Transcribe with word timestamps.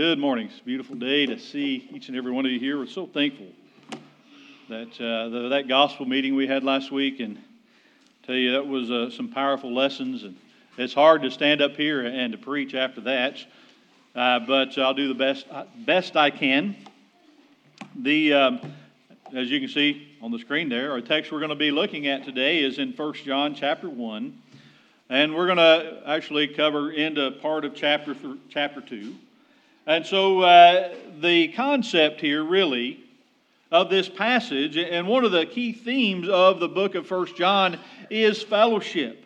Good 0.00 0.18
morning. 0.18 0.46
It's 0.46 0.58
a 0.58 0.64
beautiful 0.64 0.96
day 0.96 1.26
to 1.26 1.38
see 1.38 1.86
each 1.92 2.08
and 2.08 2.16
every 2.16 2.32
one 2.32 2.46
of 2.46 2.50
you 2.50 2.58
here. 2.58 2.78
We're 2.78 2.86
so 2.86 3.06
thankful 3.06 3.48
that 4.70 4.98
uh, 4.98 5.28
the, 5.28 5.48
that 5.50 5.68
gospel 5.68 6.06
meeting 6.06 6.34
we 6.34 6.46
had 6.46 6.64
last 6.64 6.90
week, 6.90 7.20
and 7.20 7.38
tell 8.22 8.34
you 8.34 8.52
that 8.52 8.66
was 8.66 8.90
uh, 8.90 9.10
some 9.10 9.28
powerful 9.28 9.74
lessons. 9.74 10.24
And 10.24 10.36
it's 10.78 10.94
hard 10.94 11.20
to 11.20 11.30
stand 11.30 11.60
up 11.60 11.76
here 11.76 12.06
and 12.06 12.32
to 12.32 12.38
preach 12.38 12.74
after 12.74 13.02
that, 13.02 13.44
uh, 14.14 14.38
but 14.38 14.78
I'll 14.78 14.94
do 14.94 15.06
the 15.06 15.14
best 15.14 15.44
uh, 15.50 15.64
best 15.76 16.16
I 16.16 16.30
can. 16.30 16.76
The 17.94 18.32
um, 18.32 18.72
as 19.34 19.50
you 19.50 19.60
can 19.60 19.68
see 19.68 20.16
on 20.22 20.30
the 20.30 20.38
screen 20.38 20.70
there, 20.70 20.92
our 20.92 21.02
text 21.02 21.30
we're 21.30 21.40
going 21.40 21.50
to 21.50 21.56
be 21.56 21.70
looking 21.70 22.06
at 22.06 22.24
today 22.24 22.64
is 22.64 22.78
in 22.78 22.94
1 22.94 23.12
John 23.16 23.54
chapter 23.54 23.90
one. 23.90 24.40
And 25.10 25.34
we're 25.36 25.44
going 25.44 25.58
to 25.58 26.04
actually 26.06 26.48
cover 26.48 26.90
into 26.90 27.32
part 27.32 27.66
of 27.66 27.74
chapter, 27.74 28.14
th- 28.14 28.38
chapter 28.48 28.80
2. 28.80 29.14
And 29.86 30.04
so 30.04 30.40
uh, 30.40 30.94
the 31.20 31.48
concept 31.48 32.20
here, 32.20 32.44
really, 32.44 33.00
of 33.70 33.88
this 33.88 34.08
passage, 34.08 34.76
and 34.76 35.06
one 35.06 35.24
of 35.24 35.32
the 35.32 35.46
key 35.46 35.72
themes 35.72 36.28
of 36.28 36.60
the 36.60 36.68
book 36.68 36.94
of 36.94 37.06
First 37.06 37.36
John 37.36 37.78
is 38.10 38.42
fellowship. 38.42 39.24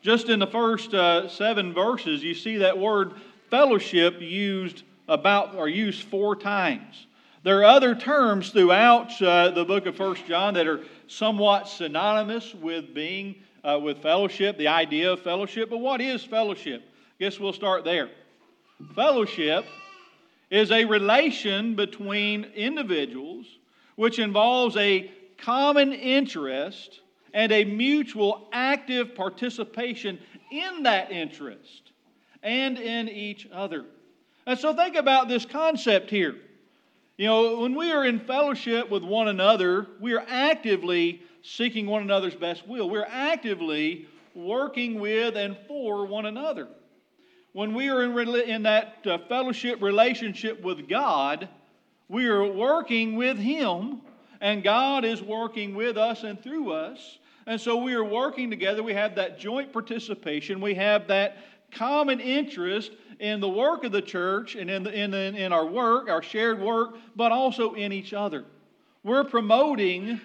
Just 0.00 0.28
in 0.28 0.38
the 0.38 0.46
first 0.46 0.94
uh, 0.94 1.28
seven 1.28 1.72
verses, 1.72 2.22
you 2.22 2.34
see 2.34 2.58
that 2.58 2.78
word 2.78 3.12
fellowship 3.50 4.20
used 4.20 4.82
about 5.08 5.54
or 5.54 5.68
used 5.68 6.04
four 6.08 6.34
times. 6.34 7.06
There 7.44 7.58
are 7.60 7.64
other 7.64 7.94
terms 7.94 8.50
throughout 8.50 9.20
uh, 9.20 9.50
the 9.50 9.64
book 9.64 9.86
of 9.86 9.96
First 9.96 10.26
John 10.26 10.54
that 10.54 10.66
are 10.66 10.80
somewhat 11.06 11.68
synonymous 11.68 12.54
with 12.54 12.94
being 12.94 13.36
uh, 13.62 13.78
with 13.82 13.98
fellowship, 13.98 14.58
the 14.58 14.68
idea 14.68 15.12
of 15.12 15.20
fellowship. 15.20 15.70
But 15.70 15.78
what 15.78 16.00
is 16.00 16.24
fellowship? 16.24 16.82
I 16.82 17.24
guess 17.24 17.38
we'll 17.38 17.52
start 17.52 17.84
there. 17.84 18.10
Fellowship 18.94 19.64
is 20.52 20.70
a 20.70 20.84
relation 20.84 21.74
between 21.74 22.44
individuals 22.54 23.46
which 23.96 24.18
involves 24.18 24.76
a 24.76 25.10
common 25.38 25.94
interest 25.94 27.00
and 27.32 27.50
a 27.50 27.64
mutual 27.64 28.48
active 28.52 29.14
participation 29.14 30.18
in 30.50 30.82
that 30.82 31.10
interest 31.10 31.92
and 32.42 32.78
in 32.78 33.08
each 33.08 33.48
other. 33.50 33.86
And 34.44 34.58
so 34.58 34.74
think 34.74 34.94
about 34.94 35.26
this 35.26 35.46
concept 35.46 36.10
here. 36.10 36.36
You 37.16 37.28
know, 37.28 37.60
when 37.60 37.74
we 37.74 37.90
are 37.90 38.04
in 38.04 38.20
fellowship 38.20 38.90
with 38.90 39.02
one 39.02 39.28
another, 39.28 39.86
we 40.00 40.12
are 40.12 40.24
actively 40.28 41.22
seeking 41.40 41.86
one 41.86 42.02
another's 42.02 42.34
best 42.34 42.68
will. 42.68 42.90
We're 42.90 43.08
actively 43.08 44.06
working 44.34 45.00
with 45.00 45.34
and 45.34 45.56
for 45.66 46.04
one 46.04 46.26
another. 46.26 46.68
When 47.52 47.74
we 47.74 47.90
are 47.90 48.02
in, 48.02 48.16
in 48.48 48.62
that 48.62 48.98
uh, 49.06 49.18
fellowship 49.28 49.82
relationship 49.82 50.62
with 50.62 50.88
God, 50.88 51.48
we 52.08 52.26
are 52.26 52.46
working 52.46 53.16
with 53.16 53.38
Him, 53.38 54.00
and 54.40 54.62
God 54.62 55.04
is 55.04 55.22
working 55.22 55.74
with 55.74 55.98
us 55.98 56.22
and 56.22 56.42
through 56.42 56.72
us. 56.72 57.18
And 57.46 57.60
so 57.60 57.76
we 57.76 57.92
are 57.94 58.04
working 58.04 58.48
together. 58.48 58.82
We 58.82 58.94
have 58.94 59.16
that 59.16 59.38
joint 59.38 59.72
participation. 59.72 60.60
We 60.60 60.74
have 60.74 61.08
that 61.08 61.38
common 61.70 62.20
interest 62.20 62.92
in 63.18 63.40
the 63.40 63.48
work 63.48 63.84
of 63.84 63.92
the 63.92 64.02
church 64.02 64.54
and 64.54 64.70
in, 64.70 64.82
the, 64.84 64.92
in, 64.92 65.10
the, 65.10 65.18
in 65.18 65.52
our 65.52 65.66
work, 65.66 66.08
our 66.08 66.22
shared 66.22 66.60
work, 66.60 66.96
but 67.16 67.32
also 67.32 67.74
in 67.74 67.92
each 67.92 68.12
other. 68.12 68.44
We're 69.04 69.24
promoting 69.24 70.20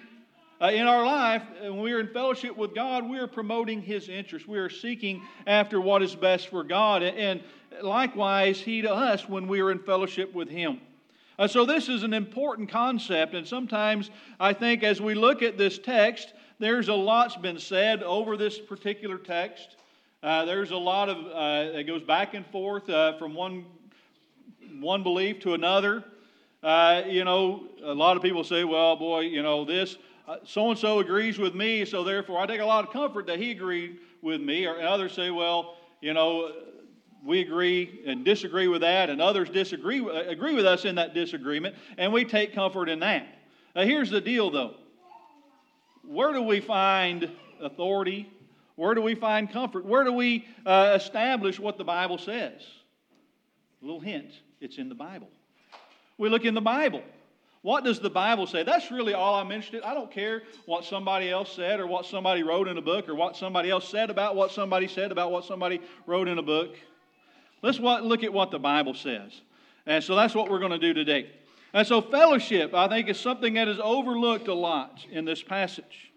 uh, 0.60 0.66
in 0.66 0.86
our 0.86 1.06
life, 1.06 1.42
when 1.60 1.80
we 1.80 1.92
are 1.92 2.00
in 2.00 2.08
fellowship 2.08 2.56
with 2.56 2.74
God, 2.74 3.08
we 3.08 3.18
are 3.18 3.28
promoting 3.28 3.80
His 3.80 4.08
interest. 4.08 4.48
We 4.48 4.58
are 4.58 4.68
seeking 4.68 5.22
after 5.46 5.80
what 5.80 6.02
is 6.02 6.16
best 6.16 6.48
for 6.48 6.64
God. 6.64 7.02
And 7.02 7.42
likewise, 7.80 8.60
He 8.60 8.82
to 8.82 8.92
us 8.92 9.28
when 9.28 9.46
we 9.46 9.60
are 9.60 9.70
in 9.70 9.78
fellowship 9.78 10.34
with 10.34 10.48
Him. 10.48 10.80
Uh, 11.38 11.46
so, 11.46 11.64
this 11.64 11.88
is 11.88 12.02
an 12.02 12.12
important 12.12 12.68
concept. 12.68 13.34
And 13.34 13.46
sometimes 13.46 14.10
I 14.40 14.52
think 14.52 14.82
as 14.82 15.00
we 15.00 15.14
look 15.14 15.42
at 15.42 15.56
this 15.56 15.78
text, 15.78 16.32
there's 16.58 16.88
a 16.88 16.94
lot's 16.94 17.36
been 17.36 17.60
said 17.60 18.02
over 18.02 18.36
this 18.36 18.58
particular 18.58 19.16
text. 19.16 19.76
Uh, 20.24 20.44
there's 20.44 20.72
a 20.72 20.76
lot 20.76 21.08
of, 21.08 21.18
uh, 21.26 21.78
it 21.78 21.84
goes 21.84 22.02
back 22.02 22.34
and 22.34 22.44
forth 22.46 22.90
uh, 22.90 23.16
from 23.16 23.32
one, 23.32 23.64
one 24.80 25.04
belief 25.04 25.38
to 25.40 25.54
another. 25.54 26.02
Uh, 26.60 27.02
you 27.06 27.22
know, 27.22 27.68
a 27.84 27.94
lot 27.94 28.16
of 28.16 28.22
people 28.24 28.42
say, 28.42 28.64
well, 28.64 28.96
boy, 28.96 29.20
you 29.20 29.40
know, 29.44 29.64
this 29.64 29.96
so 30.44 30.70
and 30.70 30.78
so 30.78 30.98
agrees 30.98 31.38
with 31.38 31.54
me, 31.54 31.84
so 31.84 32.04
therefore 32.04 32.38
I 32.38 32.46
take 32.46 32.60
a 32.60 32.66
lot 32.66 32.84
of 32.84 32.92
comfort 32.92 33.26
that 33.26 33.38
he 33.38 33.50
agreed 33.50 33.98
with 34.22 34.40
me. 34.40 34.66
Or 34.66 34.80
others 34.80 35.12
say, 35.12 35.30
well, 35.30 35.76
you 36.00 36.14
know, 36.14 36.52
we 37.24 37.40
agree 37.40 38.02
and 38.06 38.24
disagree 38.24 38.68
with 38.68 38.82
that, 38.82 39.10
and 39.10 39.20
others 39.20 39.48
disagree 39.48 40.00
uh, 40.00 40.28
agree 40.28 40.54
with 40.54 40.66
us 40.66 40.84
in 40.84 40.94
that 40.96 41.14
disagreement, 41.14 41.74
and 41.96 42.12
we 42.12 42.24
take 42.24 42.54
comfort 42.54 42.88
in 42.88 43.00
that. 43.00 43.26
Now, 43.74 43.82
here's 43.82 44.10
the 44.10 44.20
deal, 44.20 44.50
though. 44.50 44.74
Where 46.06 46.32
do 46.32 46.42
we 46.42 46.60
find 46.60 47.30
authority? 47.60 48.30
Where 48.76 48.94
do 48.94 49.02
we 49.02 49.14
find 49.14 49.50
comfort? 49.50 49.84
Where 49.84 50.04
do 50.04 50.12
we 50.12 50.46
uh, 50.64 50.92
establish 50.94 51.58
what 51.58 51.78
the 51.78 51.84
Bible 51.84 52.18
says? 52.18 52.62
A 53.82 53.84
little 53.84 54.00
hint 54.00 54.32
it's 54.60 54.78
in 54.78 54.88
the 54.88 54.94
Bible. 54.94 55.28
We 56.16 56.28
look 56.28 56.44
in 56.44 56.54
the 56.54 56.60
Bible. 56.60 57.02
What 57.62 57.84
does 57.84 57.98
the 57.98 58.10
Bible 58.10 58.46
say? 58.46 58.62
That's 58.62 58.90
really 58.90 59.14
all 59.14 59.34
I'm 59.34 59.50
interested 59.50 59.78
in. 59.78 59.84
I 59.84 59.94
don't 59.94 60.10
care 60.10 60.42
what 60.66 60.84
somebody 60.84 61.28
else 61.28 61.52
said 61.52 61.80
or 61.80 61.86
what 61.86 62.06
somebody 62.06 62.42
wrote 62.42 62.68
in 62.68 62.78
a 62.78 62.82
book 62.82 63.08
or 63.08 63.14
what 63.14 63.36
somebody 63.36 63.68
else 63.70 63.88
said 63.88 64.10
about 64.10 64.36
what 64.36 64.52
somebody 64.52 64.86
said 64.86 65.10
about 65.10 65.32
what 65.32 65.44
somebody 65.44 65.80
wrote 66.06 66.28
in 66.28 66.38
a 66.38 66.42
book. 66.42 66.76
Let's 67.62 67.80
look 67.80 68.22
at 68.22 68.32
what 68.32 68.50
the 68.50 68.58
Bible 68.60 68.94
says. 68.94 69.32
And 69.86 70.04
so 70.04 70.14
that's 70.14 70.34
what 70.34 70.50
we're 70.50 70.60
going 70.60 70.70
to 70.72 70.78
do 70.78 70.94
today. 70.94 71.30
And 71.72 71.86
so, 71.86 72.00
fellowship, 72.00 72.72
I 72.72 72.88
think, 72.88 73.08
is 73.08 73.18
something 73.20 73.54
that 73.54 73.68
is 73.68 73.78
overlooked 73.82 74.48
a 74.48 74.54
lot 74.54 75.04
in 75.10 75.24
this 75.24 75.42
passage. 75.42 76.12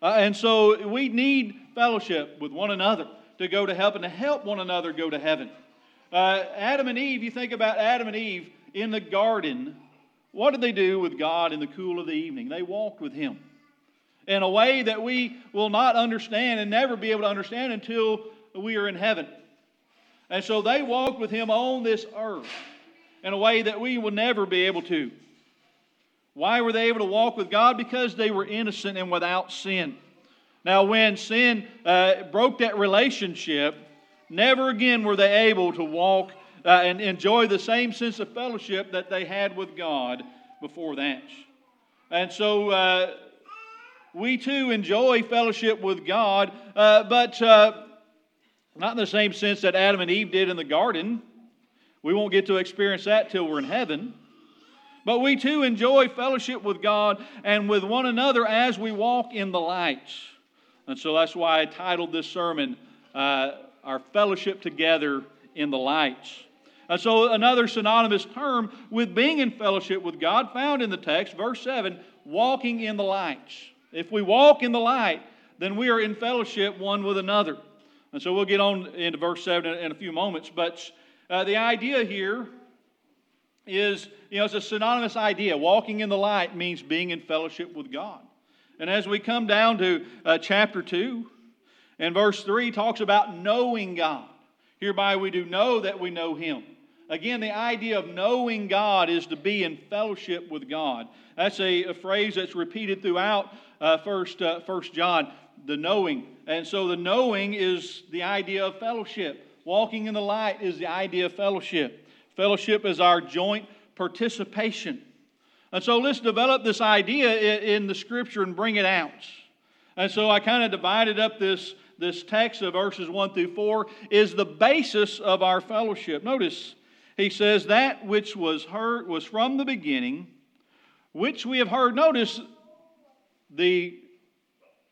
Uh, 0.00 0.14
and 0.16 0.34
so, 0.34 0.88
we 0.88 1.08
need 1.08 1.56
fellowship 1.74 2.40
with 2.40 2.52
one 2.52 2.70
another 2.70 3.08
to 3.38 3.48
go 3.48 3.66
to 3.66 3.74
heaven, 3.74 4.02
to 4.02 4.08
help 4.08 4.44
one 4.44 4.60
another 4.60 4.92
go 4.92 5.10
to 5.10 5.18
heaven. 5.18 5.50
Uh, 6.12 6.44
Adam 6.56 6.88
and 6.88 6.98
Eve, 6.98 7.22
you 7.22 7.30
think 7.30 7.52
about 7.52 7.76
Adam 7.76 8.06
and 8.06 8.16
Eve 8.16 8.48
in 8.72 8.90
the 8.90 9.00
garden, 9.00 9.76
what 10.34 10.50
did 10.50 10.60
they 10.60 10.72
do 10.72 10.98
with 10.98 11.18
God 11.18 11.52
in 11.52 11.60
the 11.60 11.66
cool 11.68 12.00
of 12.00 12.06
the 12.06 12.12
evening? 12.12 12.48
They 12.48 12.62
walked 12.62 13.00
with 13.00 13.12
Him 13.12 13.38
in 14.26 14.42
a 14.42 14.48
way 14.48 14.82
that 14.82 15.00
we 15.00 15.36
will 15.52 15.70
not 15.70 15.96
understand 15.96 16.58
and 16.58 16.70
never 16.70 16.96
be 16.96 17.12
able 17.12 17.22
to 17.22 17.28
understand 17.28 17.72
until 17.72 18.24
we 18.54 18.76
are 18.76 18.88
in 18.88 18.96
heaven. 18.96 19.28
And 20.28 20.42
so 20.42 20.60
they 20.60 20.82
walked 20.82 21.20
with 21.20 21.30
Him 21.30 21.50
on 21.50 21.84
this 21.84 22.04
earth 22.16 22.48
in 23.22 23.32
a 23.32 23.38
way 23.38 23.62
that 23.62 23.80
we 23.80 23.96
will 23.96 24.10
never 24.10 24.44
be 24.44 24.62
able 24.62 24.82
to. 24.82 25.10
Why 26.34 26.62
were 26.62 26.72
they 26.72 26.88
able 26.88 26.98
to 26.98 27.04
walk 27.04 27.36
with 27.36 27.48
God? 27.48 27.76
Because 27.76 28.16
they 28.16 28.32
were 28.32 28.44
innocent 28.44 28.98
and 28.98 29.12
without 29.12 29.52
sin. 29.52 29.96
Now, 30.64 30.82
when 30.82 31.16
sin 31.16 31.68
uh, 31.84 32.24
broke 32.32 32.58
that 32.58 32.76
relationship, 32.76 33.76
never 34.28 34.70
again 34.70 35.04
were 35.04 35.14
they 35.14 35.48
able 35.48 35.72
to 35.74 35.84
walk 35.84 36.32
uh, 36.64 36.82
and 36.84 37.00
enjoy 37.00 37.46
the 37.46 37.58
same 37.58 37.92
sense 37.92 38.20
of 38.20 38.32
fellowship 38.32 38.92
that 38.92 39.10
they 39.10 39.24
had 39.24 39.56
with 39.56 39.76
God 39.76 40.22
before 40.60 40.96
that. 40.96 41.22
And 42.10 42.32
so 42.32 42.70
uh, 42.70 43.14
we 44.14 44.38
too 44.38 44.70
enjoy 44.70 45.22
fellowship 45.22 45.80
with 45.80 46.06
God, 46.06 46.52
uh, 46.76 47.04
but 47.04 47.40
uh, 47.42 47.84
not 48.76 48.92
in 48.92 48.96
the 48.96 49.06
same 49.06 49.32
sense 49.32 49.60
that 49.62 49.74
Adam 49.74 50.00
and 50.00 50.10
Eve 50.10 50.30
did 50.30 50.48
in 50.48 50.56
the 50.56 50.64
garden. 50.64 51.22
We 52.02 52.14
won't 52.14 52.32
get 52.32 52.46
to 52.46 52.56
experience 52.56 53.04
that 53.04 53.30
till 53.30 53.48
we're 53.48 53.58
in 53.58 53.64
heaven. 53.64 54.14
But 55.04 55.18
we 55.18 55.36
too 55.36 55.62
enjoy 55.62 56.08
fellowship 56.08 56.62
with 56.62 56.80
God 56.80 57.22
and 57.44 57.68
with 57.68 57.84
one 57.84 58.06
another 58.06 58.46
as 58.46 58.78
we 58.78 58.90
walk 58.90 59.34
in 59.34 59.52
the 59.52 59.60
light. 59.60 60.08
And 60.86 60.98
so 60.98 61.14
that's 61.14 61.36
why 61.36 61.60
I 61.60 61.66
titled 61.66 62.12
this 62.12 62.26
sermon, 62.26 62.76
uh, 63.14 63.52
Our 63.82 64.00
Fellowship 64.12 64.62
Together 64.62 65.22
in 65.54 65.70
the 65.70 65.78
Light. 65.78 66.26
Uh, 66.88 66.96
so, 66.96 67.32
another 67.32 67.66
synonymous 67.66 68.26
term 68.26 68.70
with 68.90 69.14
being 69.14 69.38
in 69.38 69.50
fellowship 69.50 70.02
with 70.02 70.20
God 70.20 70.50
found 70.52 70.82
in 70.82 70.90
the 70.90 70.96
text, 70.96 71.34
verse 71.34 71.62
7 71.62 71.98
walking 72.24 72.80
in 72.80 72.96
the 72.96 73.04
light. 73.04 73.52
If 73.92 74.10
we 74.10 74.22
walk 74.22 74.62
in 74.62 74.72
the 74.72 74.80
light, 74.80 75.22
then 75.58 75.76
we 75.76 75.88
are 75.88 76.00
in 76.00 76.14
fellowship 76.14 76.78
one 76.78 77.04
with 77.04 77.18
another. 77.18 77.58
And 78.12 78.20
so 78.20 78.32
we'll 78.32 78.44
get 78.44 78.60
on 78.60 78.86
into 78.94 79.18
verse 79.18 79.44
7 79.44 79.72
in 79.72 79.92
a 79.92 79.94
few 79.94 80.12
moments. 80.12 80.50
But 80.54 80.80
uh, 81.30 81.44
the 81.44 81.56
idea 81.56 82.04
here 82.04 82.48
is, 83.66 84.08
you 84.30 84.38
know, 84.38 84.44
it's 84.44 84.54
a 84.54 84.60
synonymous 84.60 85.16
idea. 85.16 85.56
Walking 85.56 86.00
in 86.00 86.08
the 86.08 86.16
light 86.16 86.56
means 86.56 86.82
being 86.82 87.10
in 87.10 87.20
fellowship 87.20 87.74
with 87.74 87.92
God. 87.92 88.20
And 88.78 88.90
as 88.90 89.06
we 89.06 89.18
come 89.18 89.46
down 89.46 89.78
to 89.78 90.04
uh, 90.24 90.38
chapter 90.38 90.82
2, 90.82 91.26
and 91.98 92.14
verse 92.14 92.42
3 92.42 92.70
talks 92.72 93.00
about 93.00 93.36
knowing 93.36 93.94
God. 93.94 94.28
Hereby 94.80 95.16
we 95.16 95.30
do 95.30 95.44
know 95.44 95.80
that 95.80 95.98
we 96.00 96.10
know 96.10 96.34
Him. 96.34 96.64
Again, 97.10 97.40
the 97.40 97.54
idea 97.54 97.98
of 97.98 98.08
knowing 98.08 98.66
God 98.68 99.10
is 99.10 99.26
to 99.26 99.36
be 99.36 99.62
in 99.64 99.78
fellowship 99.90 100.50
with 100.50 100.68
God. 100.68 101.06
That's 101.36 101.60
a, 101.60 101.84
a 101.84 101.94
phrase 101.94 102.36
that's 102.36 102.54
repeated 102.54 103.02
throughout 103.02 103.52
uh, 103.80 103.98
first, 103.98 104.40
uh, 104.40 104.60
first 104.60 104.94
John, 104.94 105.30
the 105.66 105.76
knowing. 105.76 106.26
And 106.46 106.66
so 106.66 106.88
the 106.88 106.96
knowing 106.96 107.54
is 107.54 108.02
the 108.10 108.22
idea 108.22 108.66
of 108.66 108.78
fellowship. 108.78 109.46
Walking 109.64 110.06
in 110.06 110.14
the 110.14 110.20
light 110.20 110.62
is 110.62 110.78
the 110.78 110.86
idea 110.86 111.26
of 111.26 111.34
fellowship. 111.34 112.06
Fellowship 112.36 112.84
is 112.84 113.00
our 113.00 113.20
joint 113.20 113.66
participation. 113.96 115.02
And 115.72 115.82
so 115.82 115.98
let's 115.98 116.20
develop 116.20 116.64
this 116.64 116.80
idea 116.80 117.58
in 117.60 117.86
the 117.86 117.94
scripture 117.94 118.42
and 118.42 118.54
bring 118.54 118.76
it 118.76 118.84
out. 118.84 119.10
And 119.96 120.10
so 120.10 120.30
I 120.30 120.40
kind 120.40 120.62
of 120.62 120.70
divided 120.70 121.18
up 121.18 121.38
this, 121.38 121.74
this 121.98 122.22
text 122.22 122.62
of 122.62 122.72
verses 122.72 123.08
1 123.08 123.34
through 123.34 123.54
4 123.54 123.86
is 124.10 124.34
the 124.34 124.44
basis 124.44 125.20
of 125.20 125.42
our 125.42 125.60
fellowship. 125.60 126.22
Notice 126.22 126.74
he 127.16 127.30
says 127.30 127.66
that 127.66 128.04
which 128.06 128.34
was 128.36 128.64
heard 128.64 129.06
was 129.06 129.24
from 129.24 129.56
the 129.56 129.64
beginning, 129.64 130.26
which 131.12 131.46
we 131.46 131.58
have 131.58 131.68
heard. 131.68 131.94
Notice 131.94 132.40
the 133.50 134.00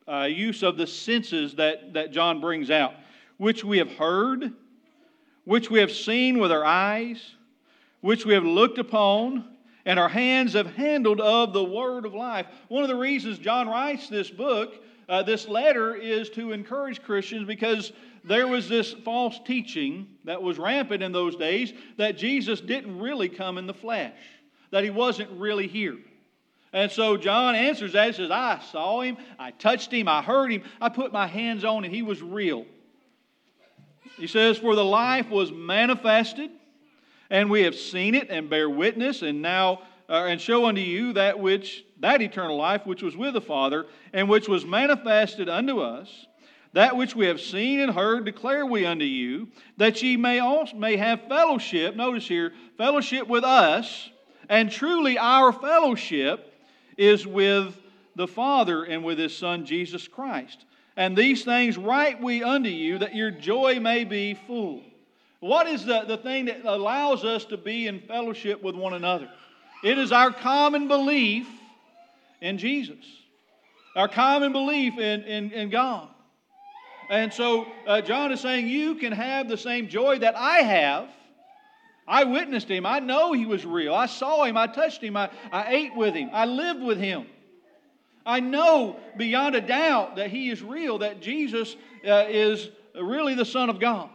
uh, 0.07 0.29
use 0.31 0.63
of 0.63 0.77
the 0.77 0.87
senses 0.87 1.55
that, 1.57 1.95
that 1.95 2.13
John 2.13 2.41
brings 2.41 2.71
out, 2.71 2.95
which 3.39 3.65
we 3.65 3.79
have 3.79 3.91
heard, 3.93 4.53
which 5.45 5.71
we 5.71 5.81
have 5.81 5.93
seen 5.93 6.39
with 6.39 6.53
our 6.53 6.65
eyes, 6.65 7.35
which 8.01 8.25
we 8.25 8.35
have 8.35 8.45
looked 8.45 8.79
upon, 8.79 9.45
and 9.85 9.99
our 9.99 10.09
hands 10.09 10.53
have 10.53 10.75
handled 10.77 11.21
of 11.21 11.53
the 11.53 11.65
word 11.65 12.07
of 12.07 12.15
life. 12.15 12.47
One 12.69 12.83
of 12.83 12.89
the 12.89 12.97
reasons 12.97 13.39
John 13.39 13.69
writes 13.69 14.09
this 14.09 14.31
book, 14.31 14.75
uh, 15.09 15.25
this 15.25 15.49
letter, 15.49 15.97
is 15.97 16.31
to 16.31 16.53
encourage 16.53 17.03
Christians 17.03 17.47
because 17.47 17.93
there 18.25 18.47
was 18.47 18.69
this 18.69 18.93
false 18.93 19.39
teaching 19.45 20.07
that 20.25 20.43
was 20.43 20.59
rampant 20.59 21.03
in 21.03 21.13
those 21.13 21.37
days 21.37 21.73
that 21.97 22.17
Jesus 22.17 22.61
didn't 22.61 22.99
really 22.99 23.29
come 23.29 23.59
in 23.59 23.67
the 23.67 23.75
flesh, 23.75 24.15
that 24.71 24.85
he 24.85 24.91
wasn't 24.91 25.31
really 25.33 25.67
here. 25.67 25.99
And 26.73 26.91
so 26.91 27.17
John 27.17 27.55
answers 27.55 27.93
that. 27.93 28.07
He 28.07 28.13
says, 28.15 28.31
I 28.31 28.61
saw 28.71 29.01
him, 29.03 29.17
I 29.39 29.51
touched 29.51 29.93
him, 29.93 30.09
I 30.09 30.23
heard 30.23 30.51
him, 30.51 30.63
I 30.81 30.89
put 30.89 31.13
my 31.13 31.27
hands 31.27 31.65
on 31.65 31.85
him, 31.85 31.93
he 31.93 32.03
was 32.03 32.23
real. 32.23 32.65
He 34.17 34.27
says, 34.27 34.59
For 34.59 34.75
the 34.75 34.85
life 34.85 35.29
was 35.29 35.53
manifested, 35.53 36.51
and 37.29 37.51
we 37.51 37.63
have 37.63 37.75
seen 37.75 38.15
it 38.15 38.31
and 38.31 38.49
bear 38.49 38.71
witness, 38.71 39.23
and 39.23 39.43
now 39.43 39.83
uh, 40.09 40.27
and 40.27 40.41
show 40.41 40.67
unto 40.67 40.81
you 40.81 41.15
that 41.15 41.39
which 41.39 41.85
that 42.01 42.21
eternal 42.21 42.57
life 42.57 42.85
which 42.85 43.03
was 43.03 43.17
with 43.17 43.35
the 43.35 43.41
Father, 43.41 43.87
and 44.13 44.29
which 44.29 44.49
was 44.49 44.65
manifested 44.65 45.49
unto 45.49 45.81
us. 45.81 46.27
That 46.75 46.97
which 46.97 47.15
we 47.15 47.27
have 47.27 47.41
seen 47.41 47.81
and 47.81 47.93
heard 47.93 48.25
declare 48.25 48.65
we 48.65 48.87
unto 48.87 49.05
you, 49.05 49.49
that 49.77 50.03
ye 50.03 50.17
may 50.17 50.39
also 50.39 50.77
may 50.77 50.97
have 50.97 51.29
fellowship. 51.29 51.97
Notice 51.97 52.27
here, 52.27 52.53
fellowship 52.79 53.29
with 53.29 53.45
us, 53.45 54.11
and 54.49 54.71
truly 54.71 55.19
our 55.19 55.53
fellowship 55.53 56.55
is 56.97 57.27
with 57.27 57.77
the 58.17 58.27
Father 58.27 58.85
and 58.85 59.05
with 59.05 59.19
His 59.19 59.37
Son 59.37 59.67
Jesus 59.67 60.09
Christ. 60.09 60.65
And 60.97 61.17
these 61.17 61.45
things 61.45 61.77
write 61.79 62.23
we 62.23 62.43
unto 62.43 62.69
you, 62.69 62.99
that 62.99 63.15
your 63.15 63.31
joy 63.31 63.81
may 63.81 64.05
be 64.05 64.35
full. 64.35 64.83
What 65.41 65.67
is 65.67 65.85
the, 65.85 66.03
the 66.03 66.19
thing 66.19 66.45
that 66.47 66.65
allows 66.65 67.25
us 67.25 67.45
to 67.47 67.57
be 67.57 67.87
in 67.87 68.01
fellowship 68.01 68.63
with 68.63 68.77
one 68.77 68.95
another? 68.95 69.29
It 69.83 69.99
is 69.99 70.13
our 70.13 70.31
common 70.31 70.87
belief 70.89 71.47
in 72.41 72.59
Jesus, 72.59 73.05
our 73.97 74.09
common 74.09 74.53
belief 74.53 74.99
in, 74.99 75.23
in, 75.25 75.51
in 75.51 75.71
God. 75.71 76.09
And 77.11 77.33
so 77.33 77.67
uh, 77.87 78.01
John 78.01 78.33
is 78.33 78.41
saying, 78.41 78.69
You 78.69 78.97
can 78.97 79.13
have 79.13 79.49
the 79.49 79.57
same 79.57 79.89
joy 79.89 80.19
that 80.21 80.37
I 80.37 80.59
have. 80.59 81.09
I 82.07 82.25
witnessed 82.25 82.69
him. 82.69 82.85
I 82.85 82.99
know 82.99 83.33
he 83.33 83.47
was 83.47 83.65
real. 83.65 83.95
I 83.95 84.07
saw 84.07 84.45
him. 84.45 84.57
I 84.57 84.67
touched 84.67 85.03
him. 85.03 85.17
I, 85.17 85.31
I 85.53 85.73
ate 85.73 85.97
with 85.97 86.15
him. 86.15 86.31
I 86.33 86.47
lived 86.47 86.83
with 86.83 86.99
him. 86.99 87.27
I 88.27 88.41
know 88.41 88.97
beyond 89.17 89.55
a 89.55 89.61
doubt 89.61 90.17
that 90.17 90.31
he 90.31 90.51
is 90.51 90.63
real, 90.63 90.99
that 90.99 91.21
Jesus 91.21 91.77
uh, 92.07 92.27
is 92.29 92.71
really 93.01 93.35
the 93.35 93.45
Son 93.45 93.71
of 93.71 93.81
God. 93.81 94.11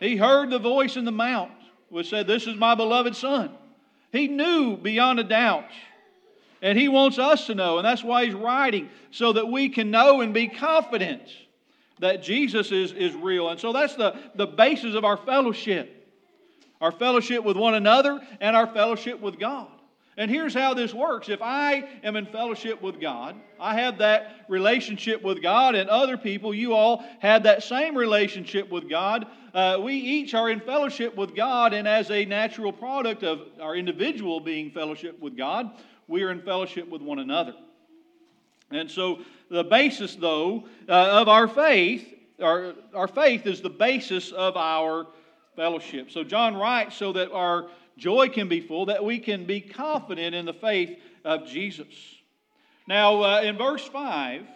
He 0.00 0.16
heard 0.16 0.50
the 0.50 0.58
voice 0.58 0.96
in 0.96 1.04
the 1.04 1.12
mount 1.12 1.52
which 1.88 2.10
said, 2.10 2.26
This 2.26 2.46
is 2.46 2.56
my 2.56 2.74
beloved 2.74 3.16
Son. 3.16 3.50
He 4.12 4.28
knew 4.28 4.76
beyond 4.76 5.20
a 5.20 5.24
doubt. 5.24 5.64
And 6.60 6.78
he 6.78 6.88
wants 6.88 7.18
us 7.18 7.46
to 7.46 7.54
know, 7.54 7.78
and 7.78 7.84
that's 7.84 8.02
why 8.02 8.24
he's 8.24 8.34
writing, 8.34 8.88
so 9.10 9.32
that 9.32 9.46
we 9.46 9.68
can 9.68 9.90
know 9.90 10.20
and 10.20 10.34
be 10.34 10.48
confident 10.48 11.22
that 12.00 12.22
Jesus 12.22 12.72
is, 12.72 12.92
is 12.92 13.14
real. 13.14 13.48
And 13.48 13.60
so 13.60 13.72
that's 13.72 13.94
the, 13.94 14.18
the 14.34 14.46
basis 14.46 14.94
of 14.94 15.04
our 15.04 15.16
fellowship 15.16 15.94
our 16.80 16.92
fellowship 16.92 17.42
with 17.44 17.56
one 17.56 17.74
another 17.74 18.20
and 18.40 18.54
our 18.54 18.66
fellowship 18.66 19.20
with 19.20 19.38
God. 19.38 19.68
And 20.16 20.28
here's 20.28 20.52
how 20.52 20.74
this 20.74 20.92
works. 20.92 21.28
If 21.28 21.40
I 21.40 21.88
am 22.02 22.16
in 22.16 22.26
fellowship 22.26 22.82
with 22.82 23.00
God, 23.00 23.36
I 23.60 23.80
have 23.80 23.98
that 23.98 24.46
relationship 24.48 25.22
with 25.22 25.40
God, 25.40 25.76
and 25.76 25.88
other 25.88 26.16
people, 26.16 26.52
you 26.52 26.74
all 26.74 27.04
have 27.20 27.44
that 27.44 27.62
same 27.62 27.96
relationship 27.96 28.68
with 28.68 28.88
God. 28.88 29.26
Uh, 29.54 29.78
we 29.80 29.94
each 29.94 30.34
are 30.34 30.50
in 30.50 30.58
fellowship 30.58 31.16
with 31.16 31.36
God, 31.36 31.72
and 31.72 31.86
as 31.86 32.10
a 32.10 32.24
natural 32.24 32.72
product 32.72 33.22
of 33.22 33.42
our 33.60 33.76
individual 33.76 34.40
being 34.40 34.72
fellowship 34.72 35.20
with 35.20 35.36
God, 35.36 35.70
we 36.08 36.22
are 36.24 36.30
in 36.30 36.42
fellowship 36.42 36.88
with 36.88 37.02
one 37.02 37.18
another. 37.18 37.54
And 38.70 38.90
so, 38.90 39.20
the 39.50 39.64
basis, 39.64 40.16
though, 40.16 40.64
uh, 40.88 40.92
of 40.92 41.28
our 41.28 41.48
faith, 41.48 42.06
our, 42.42 42.74
our 42.94 43.08
faith 43.08 43.46
is 43.46 43.62
the 43.62 43.70
basis 43.70 44.32
of 44.32 44.56
our 44.56 45.06
fellowship. 45.56 46.10
So, 46.10 46.24
John 46.24 46.56
writes 46.56 46.96
so 46.96 47.12
that 47.12 47.32
our 47.32 47.68
joy 47.96 48.28
can 48.28 48.48
be 48.48 48.60
full, 48.60 48.86
that 48.86 49.04
we 49.04 49.18
can 49.18 49.46
be 49.46 49.60
confident 49.60 50.34
in 50.34 50.44
the 50.44 50.52
faith 50.52 50.98
of 51.24 51.46
Jesus. 51.46 51.86
Now, 52.86 53.22
uh, 53.22 53.40
in 53.42 53.56
verse 53.56 53.86
5, 53.86 54.46